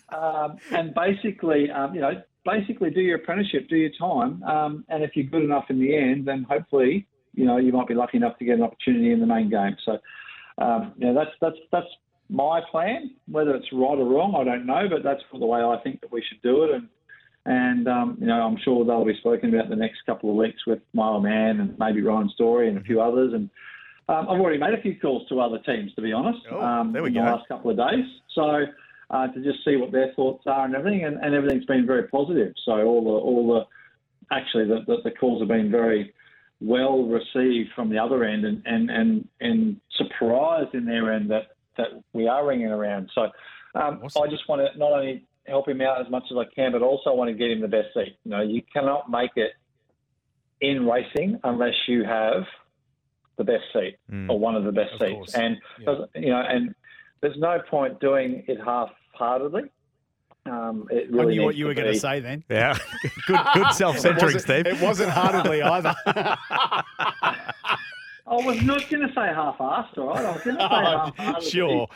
um, 0.10 0.58
and 0.72 0.94
basically, 0.94 1.72
um, 1.72 1.94
you 1.96 2.02
know, 2.02 2.22
basically 2.48 2.90
do 2.90 3.02
your 3.02 3.18
apprenticeship, 3.18 3.68
do 3.70 3.76
your 3.76 3.92
time, 4.00 4.42
um, 4.44 4.86
and 4.90 5.04
if 5.04 5.12
you're 5.16 5.26
good 5.26 5.44
enough 5.44 5.66
in 5.70 5.80
the 5.80 5.96
end, 5.96 6.28
then 6.28 6.46
hopefully, 6.50 7.06
you 7.34 7.46
know, 7.46 7.58
you 7.58 7.72
might 7.72 7.88
be 7.88 7.94
lucky 7.94 8.18
enough 8.18 8.38
to 8.40 8.46
get 8.46 8.56
an 8.58 8.64
opportunity 8.64 9.12
in 9.12 9.20
the 9.20 9.28
main 9.28 9.50
game. 9.50 9.76
So 9.86 10.00
um, 10.58 10.94
you 10.98 11.08
know, 11.08 11.14
that's 11.14 11.36
that's 11.40 11.58
that's 11.72 11.88
my 12.30 12.62
plan. 12.72 13.12
Whether 13.30 13.56
it's 13.56 13.68
right 13.72 13.98
or 13.98 14.06
wrong, 14.06 14.36
I 14.40 14.44
don't 14.44 14.66
know, 14.66 14.88
but 14.90 15.04
that's 15.04 15.22
the 15.32 15.46
way 15.46 15.62
I 15.62 15.78
think 15.84 16.02
that 16.02 16.12
we 16.12 16.24
should 16.28 16.42
do 16.42 16.64
it. 16.64 16.72
And 16.72 16.88
and 17.46 17.88
um, 17.88 18.18
you 18.20 18.28
know, 18.28 18.42
I'm 18.42 18.58
sure 18.64 18.84
they'll 18.84 19.06
be 19.06 19.18
spoken 19.20 19.54
about 19.54 19.70
the 19.70 19.76
next 19.76 20.00
couple 20.06 20.30
of 20.30 20.36
weeks 20.36 20.66
with 20.66 20.80
Mile 20.94 21.22
Man 21.22 21.60
and 21.60 21.78
maybe 21.80 22.02
Ryan 22.02 22.30
Story 22.30 22.70
and 22.70 22.78
a 22.78 22.82
few 22.82 23.02
others. 23.02 23.34
And 23.34 23.50
um, 24.10 24.30
I've 24.30 24.40
already 24.40 24.58
made 24.58 24.74
a 24.74 24.82
few 24.82 25.00
calls 25.00 25.28
to 25.30 25.40
other 25.40 25.60
teams, 25.60 25.94
to 25.96 26.02
be 26.02 26.12
honest, 26.12 26.40
oh, 26.52 26.62
um, 26.62 26.96
in 26.96 27.14
go. 27.14 27.24
the 27.24 27.32
last 27.32 27.48
couple 27.48 27.72
of 27.72 27.78
days. 27.78 28.06
So 28.34 28.66
uh, 29.10 29.28
to 29.28 29.44
just 29.44 29.64
see 29.64 29.76
what 29.76 29.92
their 29.92 30.14
thoughts 30.14 30.44
are 30.48 30.66
and 30.66 30.76
everything, 30.76 31.06
and, 31.06 31.18
and 31.22 31.34
everything's 31.34 31.66
been 31.66 31.86
very 31.86 32.08
positive. 32.08 32.54
So 32.66 32.72
all 32.72 33.04
the 33.04 33.10
all 33.10 33.48
the 33.54 34.36
actually 34.36 34.66
the, 34.66 34.80
the, 34.86 34.98
the 35.06 35.12
calls 35.12 35.42
have 35.42 35.48
been 35.48 35.72
very 35.72 36.14
well 36.60 37.04
received 37.04 37.70
from 37.76 37.90
the 37.90 37.98
other 37.98 38.24
end 38.24 38.46
and, 38.46 38.62
and, 38.66 38.90
and, 38.90 39.28
and 39.40 39.80
surprised 39.96 40.74
in 40.74 40.86
their 40.86 41.14
end 41.14 41.30
that, 41.30 41.50
that 41.78 41.88
we 42.14 42.28
are 42.28 42.46
ringing 42.48 42.68
around. 42.68 43.10
So 43.14 43.30
um, 43.76 44.02
awesome. 44.04 44.24
I 44.24 44.28
just 44.28 44.48
want 44.50 44.62
to 44.62 44.78
not 44.78 44.92
only 44.92 45.26
help 45.46 45.68
him 45.68 45.82
out 45.82 46.02
as 46.02 46.10
much 46.10 46.24
as 46.32 46.38
I 46.38 46.46
can, 46.54 46.72
but 46.72 46.82
also 46.82 47.14
want 47.14 47.30
to 47.30 47.36
get 47.36 47.52
him 47.52 47.62
the 47.62 47.68
best 47.68 47.94
seat. 47.94 48.18
You 48.24 48.32
know, 48.32 48.42
you 48.42 48.62
cannot 48.74 49.10
make 49.10 49.32
it 49.36 49.52
in 50.60 50.88
racing 50.88 51.40
unless 51.44 51.76
you 51.88 52.04
have 52.04 52.44
the 53.38 53.44
best 53.44 53.64
seat 53.72 53.98
mm. 54.12 54.28
or 54.30 54.40
one 54.40 54.56
of 54.56 54.64
the 54.64 54.72
best 54.72 54.94
of 54.94 55.02
seats. 55.02 55.14
Course. 55.14 55.34
And 55.36 55.58
yeah. 55.80 55.96
you 56.16 56.30
know, 56.30 56.42
and 56.42 56.76
there's 57.22 57.38
no 57.38 57.60
point 57.70 58.00
doing 58.00 58.44
it 58.48 58.60
half-heartedly. 58.64 59.64
Um, 60.46 60.88
it 60.90 61.10
I 61.20 61.26
knew 61.26 61.44
what 61.44 61.56
you 61.56 61.66
were 61.66 61.74
going 61.74 61.88
to 61.88 61.94
be- 61.94 62.00
say 62.00 62.20
then. 62.22 62.44
Yeah, 62.50 62.78
good, 63.28 63.40
good 63.54 63.74
self-centering, 63.74 64.36
wasn't- 64.36 64.44
Steve. 64.44 64.66
It 64.68 64.82
wasn't 64.82 65.10
heartedly 65.10 65.62
either. 65.62 65.94
I 68.30 68.36
was 68.46 68.62
not 68.62 68.90
going 68.90 69.08
to 69.08 69.14
say 69.14 69.28
half-assed, 69.34 69.98
all 69.98 70.08
right? 70.10 70.26
I 70.26 70.32
was 70.32 70.42
going 70.44 70.58
to 70.58 70.62
say 70.62 70.68
Oh, 70.72 70.98
half-heartedly. 71.06 71.50
sure. 71.50 71.88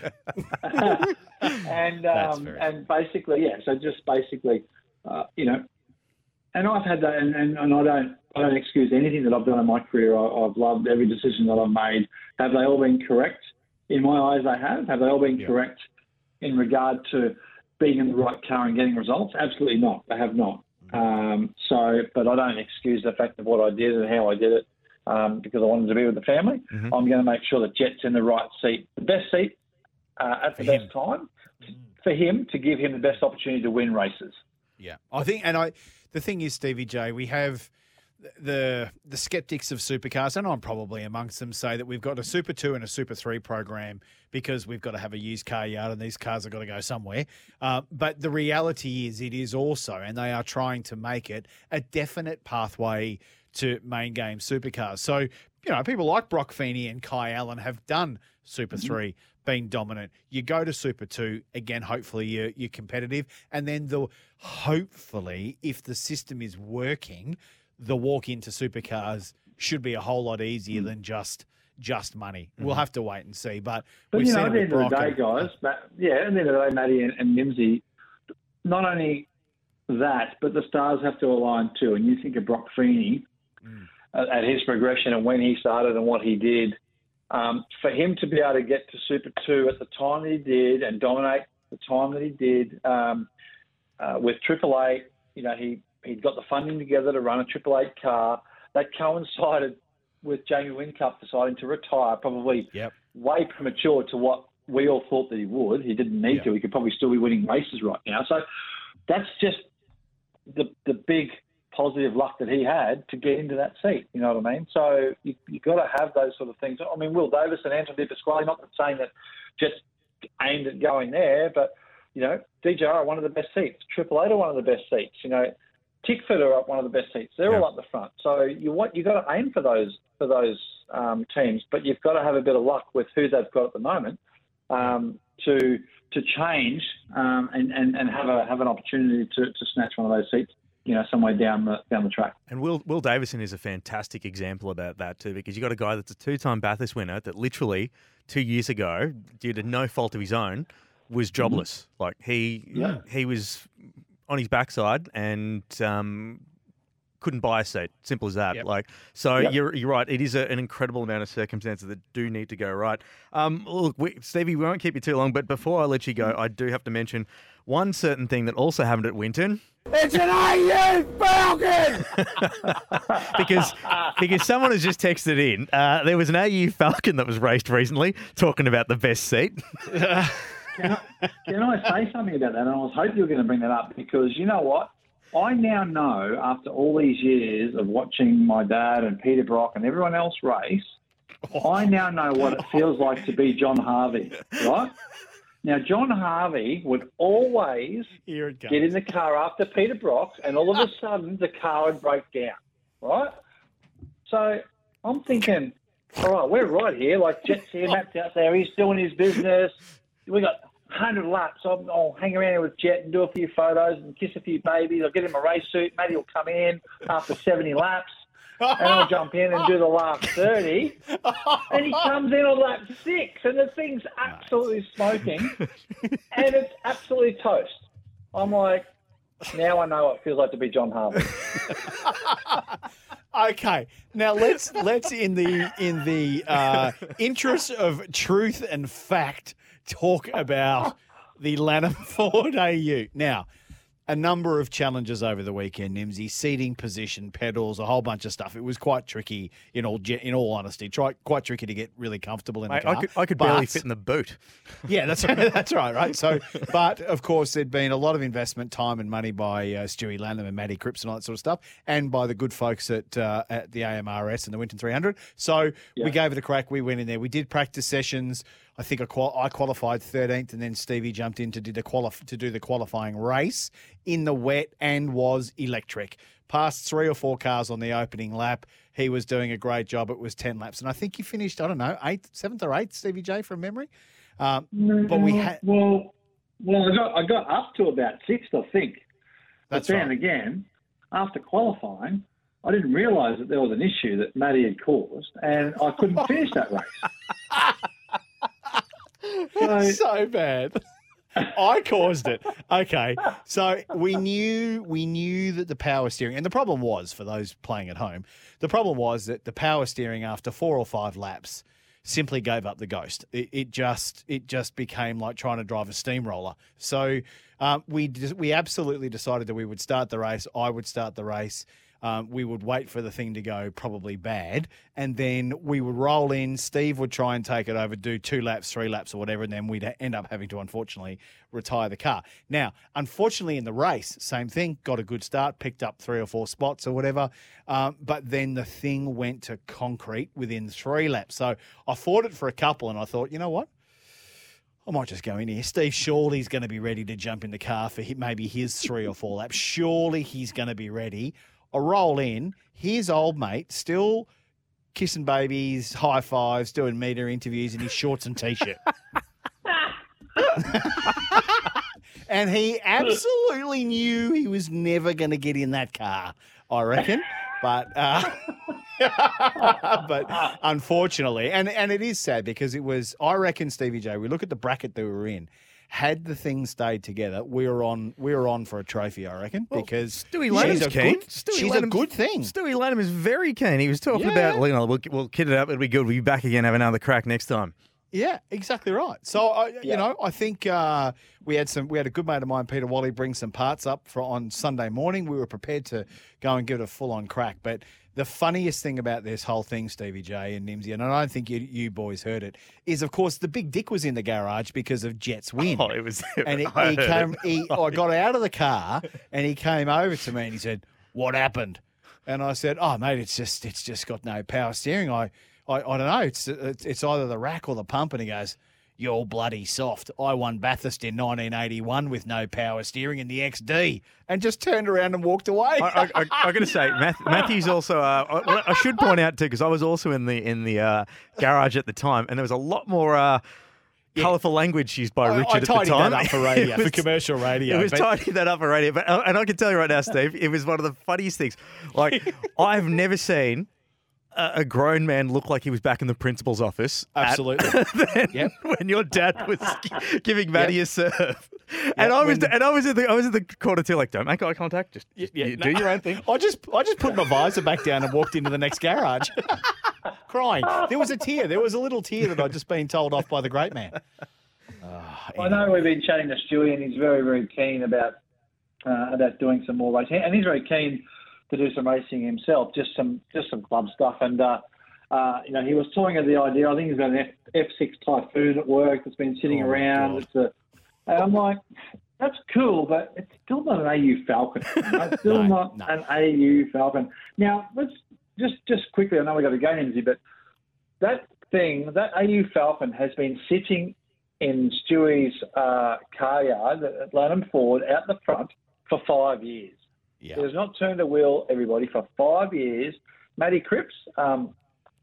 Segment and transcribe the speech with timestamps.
[0.63, 2.55] and That's um, fair.
[2.61, 3.57] and basically, yeah.
[3.65, 4.63] So just basically,
[5.09, 5.63] uh, you know,
[6.53, 9.45] and I've had that, and, and, and I don't I don't excuse anything that I've
[9.45, 10.15] done in my career.
[10.17, 12.07] I, I've loved every decision that I've made.
[12.39, 13.43] Have they all been correct?
[13.91, 14.87] In my eyes, they have.
[14.87, 15.47] Have they all been Yeah.
[15.47, 15.79] correct
[16.41, 17.35] in regard to
[17.79, 19.33] being in the right car and getting results?
[19.37, 20.03] Absolutely not.
[20.07, 20.63] They have not.
[20.93, 24.35] Um, so, but I don't excuse the fact of what I did and how I
[24.35, 24.65] did it
[25.07, 26.59] um, because I wanted to be with the family.
[26.73, 26.85] Mhm.
[26.85, 29.57] I'm going to make sure that Jett's in the right seat, the best seat
[30.19, 30.81] uh, at the him.
[30.81, 31.29] best time
[32.03, 34.33] for him to give him the best opportunity to win races.
[34.77, 35.71] Yeah, I think, and I,
[36.11, 37.69] the thing is, Stevie J, we have
[38.39, 42.23] the the skeptics of supercars, and I'm probably amongst them, say that we've got a
[42.23, 44.01] Super Two and a Super Three program
[44.31, 46.65] because we've got to have a used car yard, and these cars have got to
[46.65, 47.25] go somewhere.
[47.61, 51.47] Uh, but the reality is, it is also, and they are trying to make it
[51.71, 53.19] a definite pathway
[53.53, 54.99] to main game supercars.
[54.99, 55.19] So
[55.65, 60.11] you know, people like Brock Feeney and Kai Allen have done Super Three, being dominant.
[60.29, 61.81] You go to Super Two again.
[61.81, 67.37] Hopefully, you're, you're competitive, and then the hopefully, if the system is working,
[67.81, 71.45] the walk into supercars should be a whole lot easier than just
[71.79, 72.51] just money.
[72.59, 73.59] We'll have to wait and see.
[73.59, 75.49] But, But we've you seen know, it at the end of the day, and- guys,
[75.61, 77.81] but, yeah, at the end of the day, Matty and, and Nimsy,
[78.63, 79.27] not only
[79.87, 81.95] that, but the stars have to align too.
[81.95, 83.25] And you think of Brock Feeney
[83.65, 83.85] Mm.
[84.15, 86.75] at, at his progression and when he started and what he did.
[87.31, 90.31] Um, for him to be able to get to Super 2 at the time that
[90.31, 93.27] he did and dominate the time that he did um,
[93.99, 97.45] uh, with Triple Eight, you know, he, he'd got the funding together to run a
[97.45, 98.41] Triple Eight car.
[98.73, 99.75] That coincided
[100.23, 102.93] with Jamie Whincup deciding to retire, probably Yep.
[103.15, 105.81] way premature to what we all thought that he would.
[105.83, 106.43] He didn't need Yeah.
[106.43, 106.53] to.
[106.53, 108.23] He could probably still be winning races right now.
[108.25, 108.43] So
[109.07, 109.57] that's just
[110.55, 111.31] the the big
[111.71, 114.07] positive luck that he had to get into that seat.
[114.13, 114.67] You know what I mean?
[114.71, 116.79] So you you got to have those sort of things.
[116.81, 118.45] I mean, Will Davis and Anton De Pasquale.
[118.45, 119.11] Not saying that
[119.59, 119.81] just
[120.41, 121.73] aimed at going there, but
[122.13, 123.83] you know, DJR are one of the best seats.
[123.93, 125.15] Triple Eight are one of the best seats.
[125.23, 125.53] You know,
[126.05, 127.33] Tickford are up one of the best seats.
[127.37, 128.11] They're all up the front.
[128.23, 130.59] So you want you got to aim for those for those
[130.93, 133.65] um, teams, but you've got to have a bit of luck with who they've got
[133.65, 134.19] at the moment
[134.69, 135.77] um, to
[136.13, 136.81] to change
[137.15, 140.29] um, and, and, and have a have an opportunity to, to snatch one of those
[140.31, 140.51] seats.
[140.83, 142.33] You know, somewhere down the down the track.
[142.49, 145.75] And Will Will Davison is a fantastic example about that too, because you got a
[145.75, 147.91] guy that's a two-time Bathurst winner that literally
[148.27, 150.65] two years ago, due to no fault of his own,
[151.07, 151.87] was jobless.
[151.99, 153.01] Like he Yeah.
[153.07, 153.67] he was
[154.31, 156.39] on his backside and um,
[157.19, 157.91] couldn't buy a seat.
[158.01, 158.55] Simple as that.
[158.55, 158.65] Yep.
[158.65, 159.53] Like so, Yep.
[159.53, 160.09] you're you're right.
[160.09, 162.99] It is a, an incredible amount of circumstances that do need to go right.
[163.33, 166.13] Um, look, we, Stevie, we won't keep you too long, but before I let you
[166.13, 167.27] go, I do have to mention
[167.65, 169.61] one certain thing that also happened at Winton.
[169.93, 172.05] It's an AU Falcon!
[173.37, 173.73] because
[174.19, 175.67] because someone has just texted in.
[175.73, 179.59] Uh, there was an AU Falcon that was raced recently, talking about the best seat.
[180.81, 182.61] Can I, can I say something about that?
[182.61, 184.91] And I was hoping you were going to bring that up because you know what?
[185.35, 189.85] I now know after all these years of watching my dad and Peter Brock and
[189.85, 190.83] everyone else race,
[191.53, 191.71] oh.
[191.73, 194.31] I now know what it feels like to be John Harvey,
[194.65, 194.91] right?
[195.63, 198.71] Now, John Harvey would always Here it comes.
[198.71, 202.01] get in the car after Peter Brock, and all of a sudden the car would
[202.01, 202.55] break down,
[202.99, 203.31] right?
[204.27, 204.59] So
[205.03, 205.71] I'm thinking,
[206.17, 207.19] all right, we're right here.
[207.19, 209.71] Like Jett's here, Matt's out there, he's doing his business.
[210.27, 210.55] We got
[210.91, 211.61] 100 laps.
[211.65, 214.41] I'll, I'll hang around here with Jett and do a few photos and kiss a
[214.41, 215.01] few babies.
[215.03, 215.93] I'll get him a race suit.
[215.97, 218.11] Maybe he'll come in after 70 laps.
[218.59, 220.95] And I'll jump in and do the last 30.
[221.71, 227.37] And he comes in on lap six, and the thing's absolutely smoking, and it's absolutely
[227.41, 227.71] toast.
[228.35, 228.85] I'm like,
[229.57, 231.23] now I know what it feels like to be John Harvey.
[233.33, 239.55] Okay, now let's let's in the in the uh, interest of truth and fact
[239.91, 240.97] talk about
[241.39, 243.05] the Lanham Ford AU.
[243.13, 243.47] Now,
[244.07, 248.33] a number of challenges over the weekend, Nimsy, seating position, pedals, a whole bunch of
[248.33, 248.55] stuff.
[248.57, 250.89] It was quite tricky in all in all honesty.
[250.89, 252.95] Try quite tricky to get really comfortable in Mate, the car.
[252.97, 254.37] I could I could barely fit in the boot.
[254.87, 255.53] yeah, that's right.
[255.53, 255.95] That's right.
[255.95, 256.15] Right.
[256.15, 256.39] So,
[256.73, 260.19] but of course, there'd been a lot of investment, time, and money by uh, Stewie
[260.19, 262.89] Lanham and Matty Cripps and all that sort of stuff, and by the good folks
[262.89, 265.15] at uh, at the AMRS and the Winton 300.
[265.35, 266.05] So Yeah.
[266.05, 266.69] we gave it a crack.
[266.69, 267.19] We went in there.
[267.19, 268.43] We did practice sessions.
[268.81, 271.83] I think I, qual- I qualified 13th, and then Stevie jumped in to do the
[271.83, 273.69] qualif- to do the qualifying race
[274.07, 276.17] in the wet and was electric.
[276.47, 278.65] Passed three or four cars on the opening lap.
[278.93, 280.09] He was doing a great job.
[280.09, 281.61] It was 10 laps, and I think he finished.
[281.61, 282.95] I don't know, eighth, seventh or eighth.
[282.95, 283.87] Stevie J from memory.
[284.39, 286.15] Um, but we had well,
[286.63, 288.95] well, I got I got up to about sixth, I think.
[289.69, 290.17] That's but then right.
[290.17, 290.65] again,
[291.11, 292.23] after qualifying,
[292.63, 296.25] I didn't realise that there was an issue that Matty had caused, and I couldn't
[296.25, 297.75] finish that race.
[299.53, 300.73] So, so bad.
[301.35, 302.45] I caused it.
[302.69, 307.23] Okay, so we knew we knew that the power steering, and the problem was for
[307.23, 308.25] those playing at home,
[308.59, 311.63] the problem was that the power steering after four or five laps
[312.03, 313.25] simply gave up the ghost.
[313.31, 316.55] It, it just it just became like trying to drive a steamroller.
[316.77, 317.21] So
[317.59, 320.47] um, we we absolutely decided that we would start the race.
[320.55, 321.65] I would start the race.
[322.03, 325.95] Um, we would wait for the thing to go probably bad, and then we would
[325.95, 326.57] roll in.
[326.57, 329.53] Steve would try and take it over, do two laps, three laps, or whatever, and
[329.53, 331.19] then we'd end up having to unfortunately
[331.51, 332.23] retire the car.
[332.49, 334.77] Now, unfortunately, in the race, same thing.
[334.83, 337.29] Got a good start, picked up three or four spots or whatever,
[337.67, 341.35] um, but then the thing went to concrete within three laps.
[341.35, 341.55] So
[341.87, 343.67] I fought it for a couple, and I thought, you know what?
[344.87, 345.61] I might just go in here.
[345.61, 349.05] Steve Shawley's going to be ready to jump in the car for maybe his three
[349.05, 349.55] or four laps.
[349.55, 351.35] Surely he's going to be ready.
[351.73, 352.53] I roll in.
[352.73, 354.27] His old mate still
[354.93, 358.77] kissing babies, high fives, doing media interviews in his shorts and t-shirt.
[362.29, 366.33] and he absolutely knew he was never going to get in that car.
[366.69, 367.21] I reckon,
[367.61, 367.91] but.
[367.95, 368.23] Uh,
[370.07, 373.15] but unfortunately, and and it is sad because it was.
[373.19, 374.17] I reckon Stevie J.
[374.17, 375.49] We look at the bracket that we were in.
[375.93, 378.13] Had the thing stayed together, we were on.
[378.17, 381.15] We were on for a trophy, I reckon, because Stewie she's a keen.
[381.19, 381.27] good.
[381.27, 382.43] Stewie she's a good thing.
[382.43, 383.81] Stewie Lanham is very keen.
[383.81, 384.51] He was talking Yeah.
[384.53, 385.67] about, you know, we'll, we'll kit it up.
[385.67, 386.05] It'll be good.
[386.05, 387.73] We'll be back again, have another crack next time.
[388.13, 389.17] Yeah, exactly right.
[389.23, 391.11] So I, you know, I think uh,
[391.43, 391.89] we had some.
[391.89, 394.49] We had a good mate of mine, Peter Wally, bring some parts up for on
[394.49, 395.25] Sunday morning.
[395.25, 396.05] We were prepared to
[396.39, 397.57] go and give it a full on crack.
[397.63, 397.83] But
[398.15, 401.49] the funniest thing about this whole thing, Stevie J and Nimsy, and I don't think
[401.49, 404.71] you, you boys heard it, is of course the big dick was in the garage
[404.71, 405.77] because of Jett's win.
[405.79, 406.23] Oh, it was.
[406.45, 407.33] and he, I he came.
[407.33, 407.39] it.
[407.43, 410.53] He, oh, I got out of the car and he came over to me and
[410.53, 411.79] he said, "What happened?"
[412.27, 415.09] And I said, "Oh, mate, it's just it's just got no power steering.
[415.09, 415.31] I
[415.67, 416.19] I, I don't know.
[416.21, 418.57] It's, it's it's either the rack or the pump." And he goes.
[419.01, 420.11] You're bloody soft.
[420.19, 424.87] I won Bathurst in 1981 with no power steering in the XD, and just turned
[424.87, 425.79] around and walked away.
[425.81, 426.89] I, I, I, got to say,
[427.25, 427.99] Matthew's also.
[427.99, 430.79] Uh, I, I should point out too, because I was also in the in the
[430.79, 431.05] uh,
[431.39, 433.39] garage at the time, and there was a lot more uh,
[434.15, 436.11] colourful language used by I- Richard I at the time.
[436.11, 437.79] that up for radio, It for commercial radio.
[437.79, 439.77] It was but- tidying that up for radio, but uh, and I can tell you
[439.77, 441.57] right now, Steve, it was one of the funniest things.
[441.93, 443.65] Like I've never seen
[444.37, 447.05] a, a grown man look like he was back in the principal's office.
[447.15, 447.69] at- Absolutely.
[448.15, 448.51] then Yep.
[448.63, 451.49] when your dad was gi- giving Matty a serve,
[451.97, 453.95] and I was when- and I was in the I was in the corner too,
[453.95, 455.63] like don't make eye contact, just, just Yeah, you no.
[455.63, 456.21] do your own thing.
[456.27, 459.29] I just I just put my visor back down and walked into the next garage,
[460.27, 460.63] crying.
[460.89, 461.47] There was a tear.
[461.47, 463.91] There was a little tear that I'd just been told off by the great man.
[464.83, 468.15] Ah, I know we've been chatting to Stewie, and he's very, very keen about
[468.85, 471.03] uh, about doing some more racing, and he's very keen
[471.51, 474.15] to do some racing himself, just some just some club stuff.
[474.21, 474.59] And uh,
[475.11, 476.69] uh, you know, he was toying with the idea.
[476.69, 480.17] I think he's got an F six Typhoon at work that's been sitting Oh, around.
[480.23, 480.51] It's a,
[481.07, 481.57] and I'm like,
[482.19, 484.63] that's cool, but it's still not an AU Falcon.
[484.75, 485.85] It's still No, not no.
[485.87, 487.09] an AU Falcon.
[487.37, 487.91] Now, let's
[488.39, 489.19] just just quickly.
[489.19, 490.17] I know we got to go, Lindsay, but
[490.99, 493.93] that thing, that AU Falcon has been sitting
[494.39, 498.49] in Stewie's uh, car yard at Lanham Ford out the front
[498.89, 499.73] for five years.
[500.21, 500.39] Yeah.
[500.39, 502.93] Has not turned a wheel, everybody, for five years.
[503.37, 504.53] Matty Cripps, um,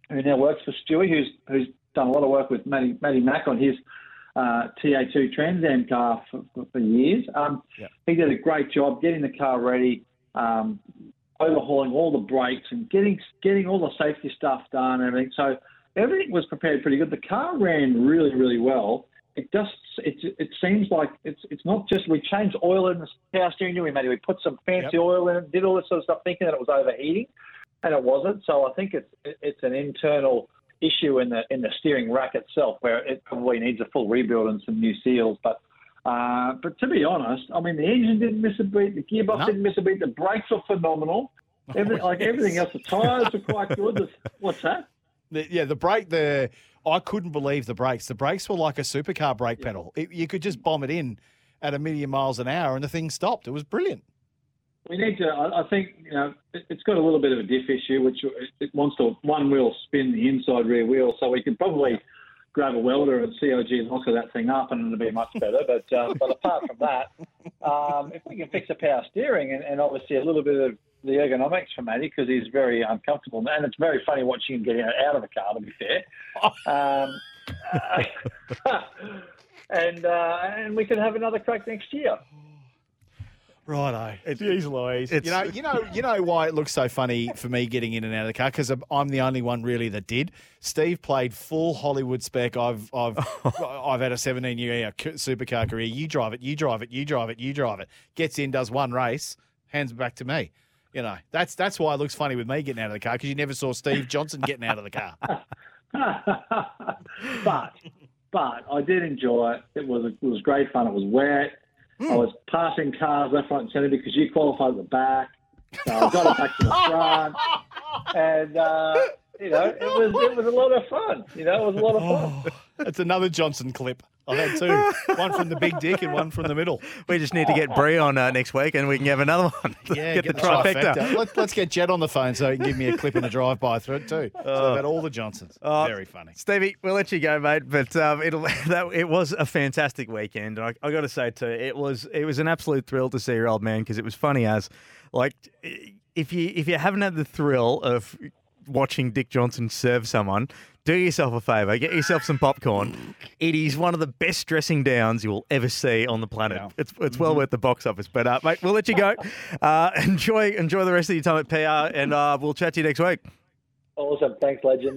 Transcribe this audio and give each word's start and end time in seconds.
who 0.09 0.23
now 0.23 0.37
works 0.37 0.63
for 0.65 0.73
Stewie, 0.85 1.09
who's 1.09 1.29
who's 1.49 1.67
done 1.95 2.07
a 2.07 2.11
lot 2.11 2.23
of 2.23 2.31
work 2.31 2.51
with 2.51 2.65
Matty, 2.67 2.97
Matty 3.03 3.21
Mack 3.21 3.49
on 3.49 3.59
his 3.59 3.75
uh, 4.37 4.69
TA2 4.83 5.33
Trans 5.33 5.65
Am 5.65 5.87
car 5.89 6.23
for, 6.31 6.45
for, 6.55 6.67
for 6.73 6.79
years. 6.79 7.25
Um, 7.35 7.63
Yep. 7.79 7.91
He 8.07 8.15
did 8.15 8.31
a 8.31 8.37
great 8.37 8.71
job 8.71 9.03
getting 9.03 9.23
the 9.23 9.37
car 9.37 9.61
ready, 9.61 10.05
um, 10.35 10.79
overhauling 11.41 11.93
all 11.93 12.13
the 12.13 12.19
brakes 12.19 12.67
and 12.71 12.89
getting 12.89 13.19
getting 13.43 13.67
all 13.67 13.81
the 13.81 13.91
safety 13.99 14.33
stuff 14.37 14.63
done 14.71 15.01
and 15.01 15.09
everything. 15.09 15.33
So 15.37 15.57
everything 15.97 16.31
was 16.31 16.47
prepared 16.47 16.83
pretty 16.83 16.97
good. 16.97 17.11
The 17.11 17.29
car 17.29 17.59
ran 17.59 18.07
really, 18.07 18.35
really 18.35 18.59
well. 18.59 19.07
It 19.39 19.53
just 19.53 19.71
it 19.99 20.17
it 20.39 20.49
seems 20.61 20.91
like 20.91 21.11
it's 21.25 21.41
it's 21.51 21.65
not 21.65 21.89
just 21.89 22.09
we 22.09 22.21
changed 22.21 22.57
oil 22.63 22.89
in 22.91 22.99
the 22.99 23.07
power 23.33 23.53
steering 23.55 23.77
unit. 23.77 23.85
We 23.85 23.91
maybe 23.93 24.09
we 24.09 24.17
put 24.17 24.39
some 24.43 24.59
fancy 24.67 24.91
Yep. 24.97 25.01
oil 25.01 25.29
in 25.29 25.37
it, 25.37 25.53
did 25.53 25.65
all 25.65 25.77
this 25.77 25.89
sort 25.89 25.99
of 25.99 26.05
stuff, 26.05 26.19
thinking 26.25 26.47
that 26.47 26.55
it 26.55 26.61
was 26.61 26.69
overheating, 26.69 27.27
and 27.85 27.95
it 27.95 28.03
wasn't. 28.03 28.43
So 28.45 28.67
I 28.69 28.73
think 28.73 28.95
it's 28.95 29.09
it's 29.25 29.63
an 29.63 29.75
internal 29.75 30.49
issue 30.81 31.21
in 31.21 31.29
the 31.29 31.43
in 31.51 31.61
the 31.61 31.71
steering 31.79 32.11
rack 32.11 32.35
itself 32.35 32.79
where 32.81 32.99
it 33.07 33.23
probably 33.25 33.59
needs 33.61 33.81
a 33.81 33.85
full 33.93 34.09
rebuild 34.09 34.49
and 34.49 34.61
some 34.67 34.81
new 34.81 34.95
seals. 35.05 35.39
But 35.45 35.61
uh, 36.05 36.55
but 36.63 36.77
to 36.81 36.89
be 36.89 37.05
honest, 37.05 37.45
I 37.55 37.61
mean 37.61 37.77
the 37.77 37.85
engine 37.87 38.19
didn't 38.19 38.41
miss 38.41 38.59
a 38.59 38.65
beat, 38.65 38.97
the 38.97 39.03
gearbox 39.05 39.39
No. 39.41 39.47
didn't 39.47 39.63
miss 39.63 39.79
a 39.79 39.83
beat, 39.83 40.01
the 40.01 40.09
brakes 40.09 40.51
were 40.51 40.63
phenomenal. 40.67 41.31
Every, 41.77 42.01
like 42.01 42.21
yes. 42.21 42.29
everything 42.31 42.57
else, 42.57 42.73
the 42.73 42.81
tyres 42.81 43.33
were 43.33 43.41
quite 43.41 43.77
good. 43.77 44.09
What's 44.41 44.63
that? 44.63 44.89
Yeah, 45.31 45.65
the 45.67 45.77
brake, 45.77 46.09
the 46.09 46.49
I 46.91 47.01
couldn't 47.01 47.31
believe 47.31 47.67
the 47.67 47.75
brakes. 47.75 48.07
The 48.07 48.15
brakes 48.15 48.49
were 48.49 48.57
like 48.57 48.79
a 48.79 48.83
supercar 48.83 49.37
brake 49.37 49.61
pedal. 49.61 49.93
It, 49.97 50.13
you 50.13 50.27
could 50.27 50.43
just 50.43 50.63
bomb 50.63 50.83
it 50.83 50.91
in 50.91 51.19
at 51.63 51.75
a 51.75 51.79
million 51.79 52.11
miles 52.11 52.39
an 52.39 52.49
hour 52.49 52.75
and 52.75 52.85
the 52.85 52.89
thing 52.89 53.11
stopped. 53.11 53.49
It 53.49 53.51
was 53.51 53.65
brilliant. 53.65 54.05
We 54.89 54.97
need 54.97 55.19
to. 55.19 55.29
I, 55.29 55.69
think 55.69 55.97
you 56.03 56.13
know 56.13 56.35
it, 56.55 56.65
it's 56.71 56.83
got 56.85 56.97
a 56.97 57.03
little 57.03 57.21
bit 57.21 57.33
of 57.33 57.39
a 57.39 57.43
diff 57.43 57.69
issue, 57.69 58.03
which 58.03 58.25
it, 58.61 58.75
wants 58.75 58.97
to 58.97 59.17
one 59.23 59.51
wheel 59.51 59.75
spin 59.85 60.13
the 60.13 60.29
inside 60.29 60.67
rear 60.67 60.87
wheel. 60.87 61.15
So 61.21 61.29
we 61.29 61.43
could 61.43 61.59
probably 61.59 62.01
grab 62.55 62.75
a 62.75 62.79
welder 62.79 63.23
and 63.23 63.33
COG 63.39 63.71
and 63.71 63.89
locker 63.89 64.13
that 64.15 64.33
thing 64.33 64.49
up, 64.49 64.73
and 64.73 64.87
it'll 64.87 64.99
be 64.99 65.11
much 65.11 65.29
better. 65.35 65.59
But 65.67 65.93
uh, 65.95 66.15
but 66.19 66.31
apart 66.31 66.65
from 66.67 66.77
that, 66.81 67.09
um, 67.63 68.13
if 68.15 68.23
we 68.25 68.37
can 68.37 68.49
fix 68.49 68.69
the 68.69 68.77
power 68.77 69.03
steering 69.11 69.53
and, 69.53 69.63
and 69.63 69.81
obviously 69.81 70.17
a 70.17 70.25
little 70.25 70.43
bit 70.43 70.59
of 70.59 70.79
the 71.05 71.13
ergonomics 71.13 71.69
for 71.75 71.83
Matty 71.83 72.09
because 72.15 72.29
he's 72.29 72.47
very 72.53 72.83
uncomfortable, 72.83 73.45
and 73.49 73.65
it's 73.65 73.77
very 73.79 74.03
funny 74.05 74.23
watching 74.25 74.57
him 74.57 74.63
getting 74.65 74.83
out 74.83 75.17
of 75.17 75.23
the 75.23 75.29
car. 75.29 75.55
To 75.55 75.61
be 75.61 75.73
fair, 75.79 76.05
um, 76.67 77.21
and 79.71 80.05
uh, 80.05 80.39
and 80.45 80.77
we 80.77 80.85
can 80.85 80.99
have 80.99 81.15
another 81.17 81.39
crack 81.39 81.67
next 81.67 81.93
year. 81.93 82.19
Righto. 83.67 84.17
Jeez 84.27 84.65
Louise. 84.65 85.13
it's- 85.13 85.27
You 85.27 85.31
know, 85.31 85.43
you 85.53 85.61
know, 85.83 85.87
you 85.93 86.01
know 86.01 86.23
why 86.23 86.49
it 86.49 86.55
looks 86.55 86.73
so 86.73 86.89
funny 86.89 87.31
for 87.37 87.51
me 87.51 87.67
getting 87.67 87.93
in 87.93 88.03
and 88.03 88.15
out 88.15 88.23
of 88.23 88.29
the 88.29 88.33
car 88.33 88.51
because 88.51 88.73
I'm 88.91 89.09
the 89.11 89.21
only 89.21 89.43
one 89.43 89.63
really 89.63 89.91
that 89.91 90.07
did. 90.07 90.33
Steve 90.61 91.03
played 91.03 91.35
full 91.35 91.75
Hollywood 91.75 92.23
spec. 92.23 92.57
I've 92.57 92.89
I've 92.95 93.19
I've 93.63 94.01
had 94.01 94.11
a 94.11 94.17
17 94.17 94.57
year 94.57 94.91
supercar 94.97 95.69
career. 95.69 95.85
You 95.85 96.09
drive 96.09 96.33
it, 96.33 96.41
you 96.41 96.57
drive 96.57 96.81
it, 96.81 96.91
you 96.91 97.05
drive 97.05 97.29
it, 97.29 97.39
you 97.39 97.53
drive 97.53 97.81
it. 97.81 97.89
Gets 98.15 98.39
in, 98.39 98.51
does 98.51 98.71
one 98.71 98.93
race, 98.93 99.37
hands 99.67 99.91
it 99.93 99.99
back 99.99 100.15
to 100.17 100.25
me. 100.25 100.51
You 100.93 101.03
know, 101.03 101.17
that's 101.31 101.55
that's 101.55 101.79
why 101.79 101.95
it 101.95 101.99
looks 101.99 102.15
funny 102.15 102.35
with 102.35 102.49
me 102.49 102.63
getting 102.63 102.83
out 102.83 102.87
of 102.87 102.93
the 102.93 103.01
car 103.01 103.15
because 103.15 103.29
you 103.29 103.35
never 103.35 103.55
saw 103.55 103.73
Steve 103.73 104.09
Johnson 104.09 104.41
getting 104.41 104.65
out 104.65 104.79
of 104.79 104.85
the 104.85 104.91
car. 104.91 105.17
but 107.45 107.73
but 108.31 108.65
I 108.71 108.83
did 108.83 109.03
enjoy 109.03 109.55
it. 109.55 109.81
It 109.81 109.87
was 109.87 110.05
it 110.07 110.27
was 110.27 110.41
great 110.43 110.73
fun. 110.73 110.87
It 110.87 110.93
was 110.93 111.05
wet. 111.05 111.53
I 112.01 112.15
was 112.15 112.33
passing 112.49 112.93
cars 112.99 113.33
left, 113.33 113.51
right, 113.51 113.61
and 113.61 113.71
centre 113.73 113.89
because 113.89 114.15
you 114.15 114.31
qualified 114.33 114.71
at 114.71 114.77
the 114.77 114.83
back. 114.85 115.31
So 115.85 115.95
I 115.95 116.11
got 116.11 116.27
it 116.27 116.39
back 116.39 116.57
to 116.57 116.65
the 116.65 116.71
front, 116.71 117.35
and 118.15 118.57
uh, 118.57 118.95
you 119.41 119.51
know 119.51 119.65
it 119.65 119.81
was 119.81 120.31
it 120.31 120.37
was 120.37 120.47
a 120.47 120.51
lot 120.51 120.73
of 120.73 120.87
fun. 120.89 121.25
You 121.35 121.45
know, 121.45 121.69
it 121.69 121.75
was 121.75 121.83
a 121.83 121.85
lot 121.85 121.97
of 121.97 122.43
fun. 122.43 122.53
That's 122.77 123.01
another 123.01 123.29
Johnson 123.29 123.73
clip. 123.73 124.03
I 124.29 124.37
had 124.37 124.59
two, 124.59 125.15
one 125.15 125.33
from 125.33 125.49
the 125.49 125.57
big 125.57 125.79
dick 125.81 126.03
and 126.03 126.13
one 126.13 126.31
from 126.31 126.47
the 126.47 126.55
middle. 126.55 126.83
We 127.09 127.19
just 127.19 127.35
need 127.35 127.47
to 127.47 127.55
get 127.55 127.75
Bree 127.75 127.97
on 127.99 128.19
uh, 128.19 128.31
next 128.31 128.53
week 128.53 128.75
and 128.75 128.87
we 128.87 128.99
can 128.99 129.07
have 129.07 129.21
another 129.21 129.49
one. 129.49 129.77
Yeah, 129.89 130.15
get, 130.15 130.27
the, 130.27 130.35
trifecta. 130.35 131.17
Let's, 131.17 131.37
let's 131.37 131.55
get 131.55 131.71
Jett 131.71 131.89
on 131.89 131.99
the 131.99 132.09
phone 132.09 132.35
so 132.35 132.51
he 132.51 132.59
can 132.59 132.67
give 132.67 132.77
me 132.77 132.89
a 132.89 132.97
clip 132.97 133.15
and 133.15 133.25
a 133.25 133.31
drive 133.31 133.59
by 133.59 133.79
through 133.79 133.97
it 133.97 134.09
too. 134.09 134.31
So 134.45 134.73
about 134.73 134.85
all 134.85 135.03
the 135.03 135.11
Johnsons. 135.11 135.59
Oh. 135.63 135.87
Very 135.87 136.05
funny. 136.05 136.33
Stevie, 136.35 136.77
we'll 136.83 136.95
let 136.95 137.11
you 137.11 137.21
go, 137.21 137.39
mate. 137.39 137.63
But 137.67 137.95
um, 137.97 138.23
it'll 138.23 138.43
that 138.67 138.91
it 138.93 139.09
was 139.09 139.33
a 139.33 139.47
fantastic 139.47 140.11
weekend. 140.11 140.59
I, 140.59 140.75
I 140.83 140.91
got 140.91 141.03
to 141.03 141.09
say 141.09 141.31
too, 141.31 141.47
it 141.47 141.77
was 141.77 142.07
it 142.13 142.25
was 142.25 142.39
an 142.39 142.49
absolute 142.49 142.87
thrill 142.87 143.11
to 143.11 143.19
see 143.19 143.35
your 143.35 143.49
old 143.49 143.63
man 143.63 143.81
because 143.81 143.99
it 143.99 144.05
was 144.05 144.15
funny 144.15 144.47
as 144.47 144.69
like 145.13 145.35
if 146.15 146.33
you 146.33 146.53
if 146.55 146.69
you 146.69 146.79
haven't 146.79 147.03
had 147.03 147.15
the 147.15 147.25
thrill 147.25 147.81
of 147.83 148.17
watching 148.67 149.11
Dick 149.11 149.31
Johnson 149.31 149.69
serve 149.69 150.07
someone, 150.07 150.49
do 150.89 150.95
yourself 150.95 151.35
a 151.35 151.41
favour, 151.43 151.77
get 151.77 151.93
yourself 151.93 152.23
some 152.25 152.39
popcorn. 152.39 153.15
It 153.41 153.55
is 153.55 153.77
one 153.77 153.93
of 153.93 154.01
the 154.01 154.07
best 154.07 154.47
dressing 154.47 154.83
downs 154.83 155.23
you 155.23 155.29
will 155.29 155.45
ever 155.51 155.69
see 155.69 156.07
on 156.07 156.23
the 156.23 156.27
planet. 156.27 156.57
Yeah. 156.63 156.69
It's 156.79 156.95
it's 156.99 157.19
well 157.19 157.37
worth 157.37 157.51
the 157.51 157.59
box 157.59 157.85
office. 157.85 158.09
But 158.09 158.27
uh, 158.27 158.41
mate, 158.43 158.63
we'll 158.63 158.73
let 158.73 158.89
you 158.89 158.97
go. 158.97 159.15
Uh, 159.61 159.91
enjoy 160.03 160.53
enjoy 160.53 160.87
the 160.87 160.93
rest 160.95 161.11
of 161.11 161.17
your 161.17 161.23
time 161.23 161.37
at 161.37 161.49
PR, 161.51 161.95
and 161.95 162.15
uh, 162.15 162.39
we'll 162.41 162.55
chat 162.55 162.73
to 162.73 162.81
you 162.81 162.85
next 162.85 163.01
week. 163.01 163.21
Awesome, 163.97 164.37
thanks, 164.41 164.65
legend. 164.65 164.97